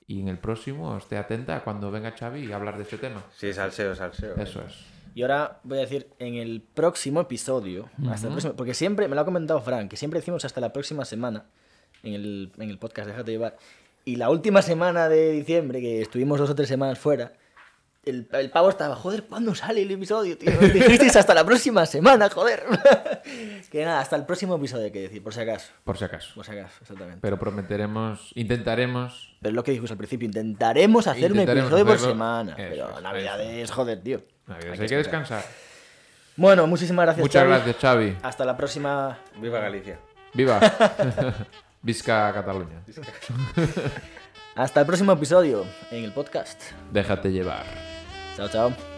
[0.08, 3.22] y en el próximo esté atenta cuando venga Xavi y hablar de este tema.
[3.38, 4.36] Sí, salseo, salseo.
[4.38, 4.93] Eso es.
[5.16, 9.16] Y ahora voy a decir, en el próximo episodio, hasta el próximo, porque siempre, me
[9.16, 11.46] lo ha comentado Frank, que siempre decimos hasta la próxima semana
[12.02, 13.58] en el, en el podcast Déjate llevar.
[14.06, 17.34] Y la última semana de diciembre, que estuvimos dos o tres semanas fuera,
[18.06, 20.52] el, el pavo estaba, joder, ¿cuándo sale el episodio, tío?
[20.60, 22.64] Dijisteis hasta la próxima semana, joder.
[23.72, 25.72] que nada, hasta el próximo episodio hay que decir, por si acaso.
[25.86, 26.34] Por si acaso.
[26.36, 27.20] Por si acaso, exactamente.
[27.22, 29.38] Pero prometeremos, intentaremos.
[29.42, 32.56] Pero es lo que dijimos al principio, intentaremos hacer Intentaremos un episodio por semana.
[32.58, 34.33] Eso pero es, Navidades, joder, tío.
[34.48, 35.44] Hay hay que descansar.
[36.36, 37.54] Bueno, muchísimas gracias, Muchas Xavi.
[37.54, 38.18] gracias, Xavi.
[38.24, 39.18] Hasta la próxima.
[39.38, 40.00] Viva Galicia.
[40.34, 40.60] Viva.
[41.82, 42.82] Visca Cataluña.
[44.56, 46.62] Hasta el próximo episodio en el podcast.
[46.92, 47.66] Déjate llevar.
[48.38, 48.93] Chao, chao.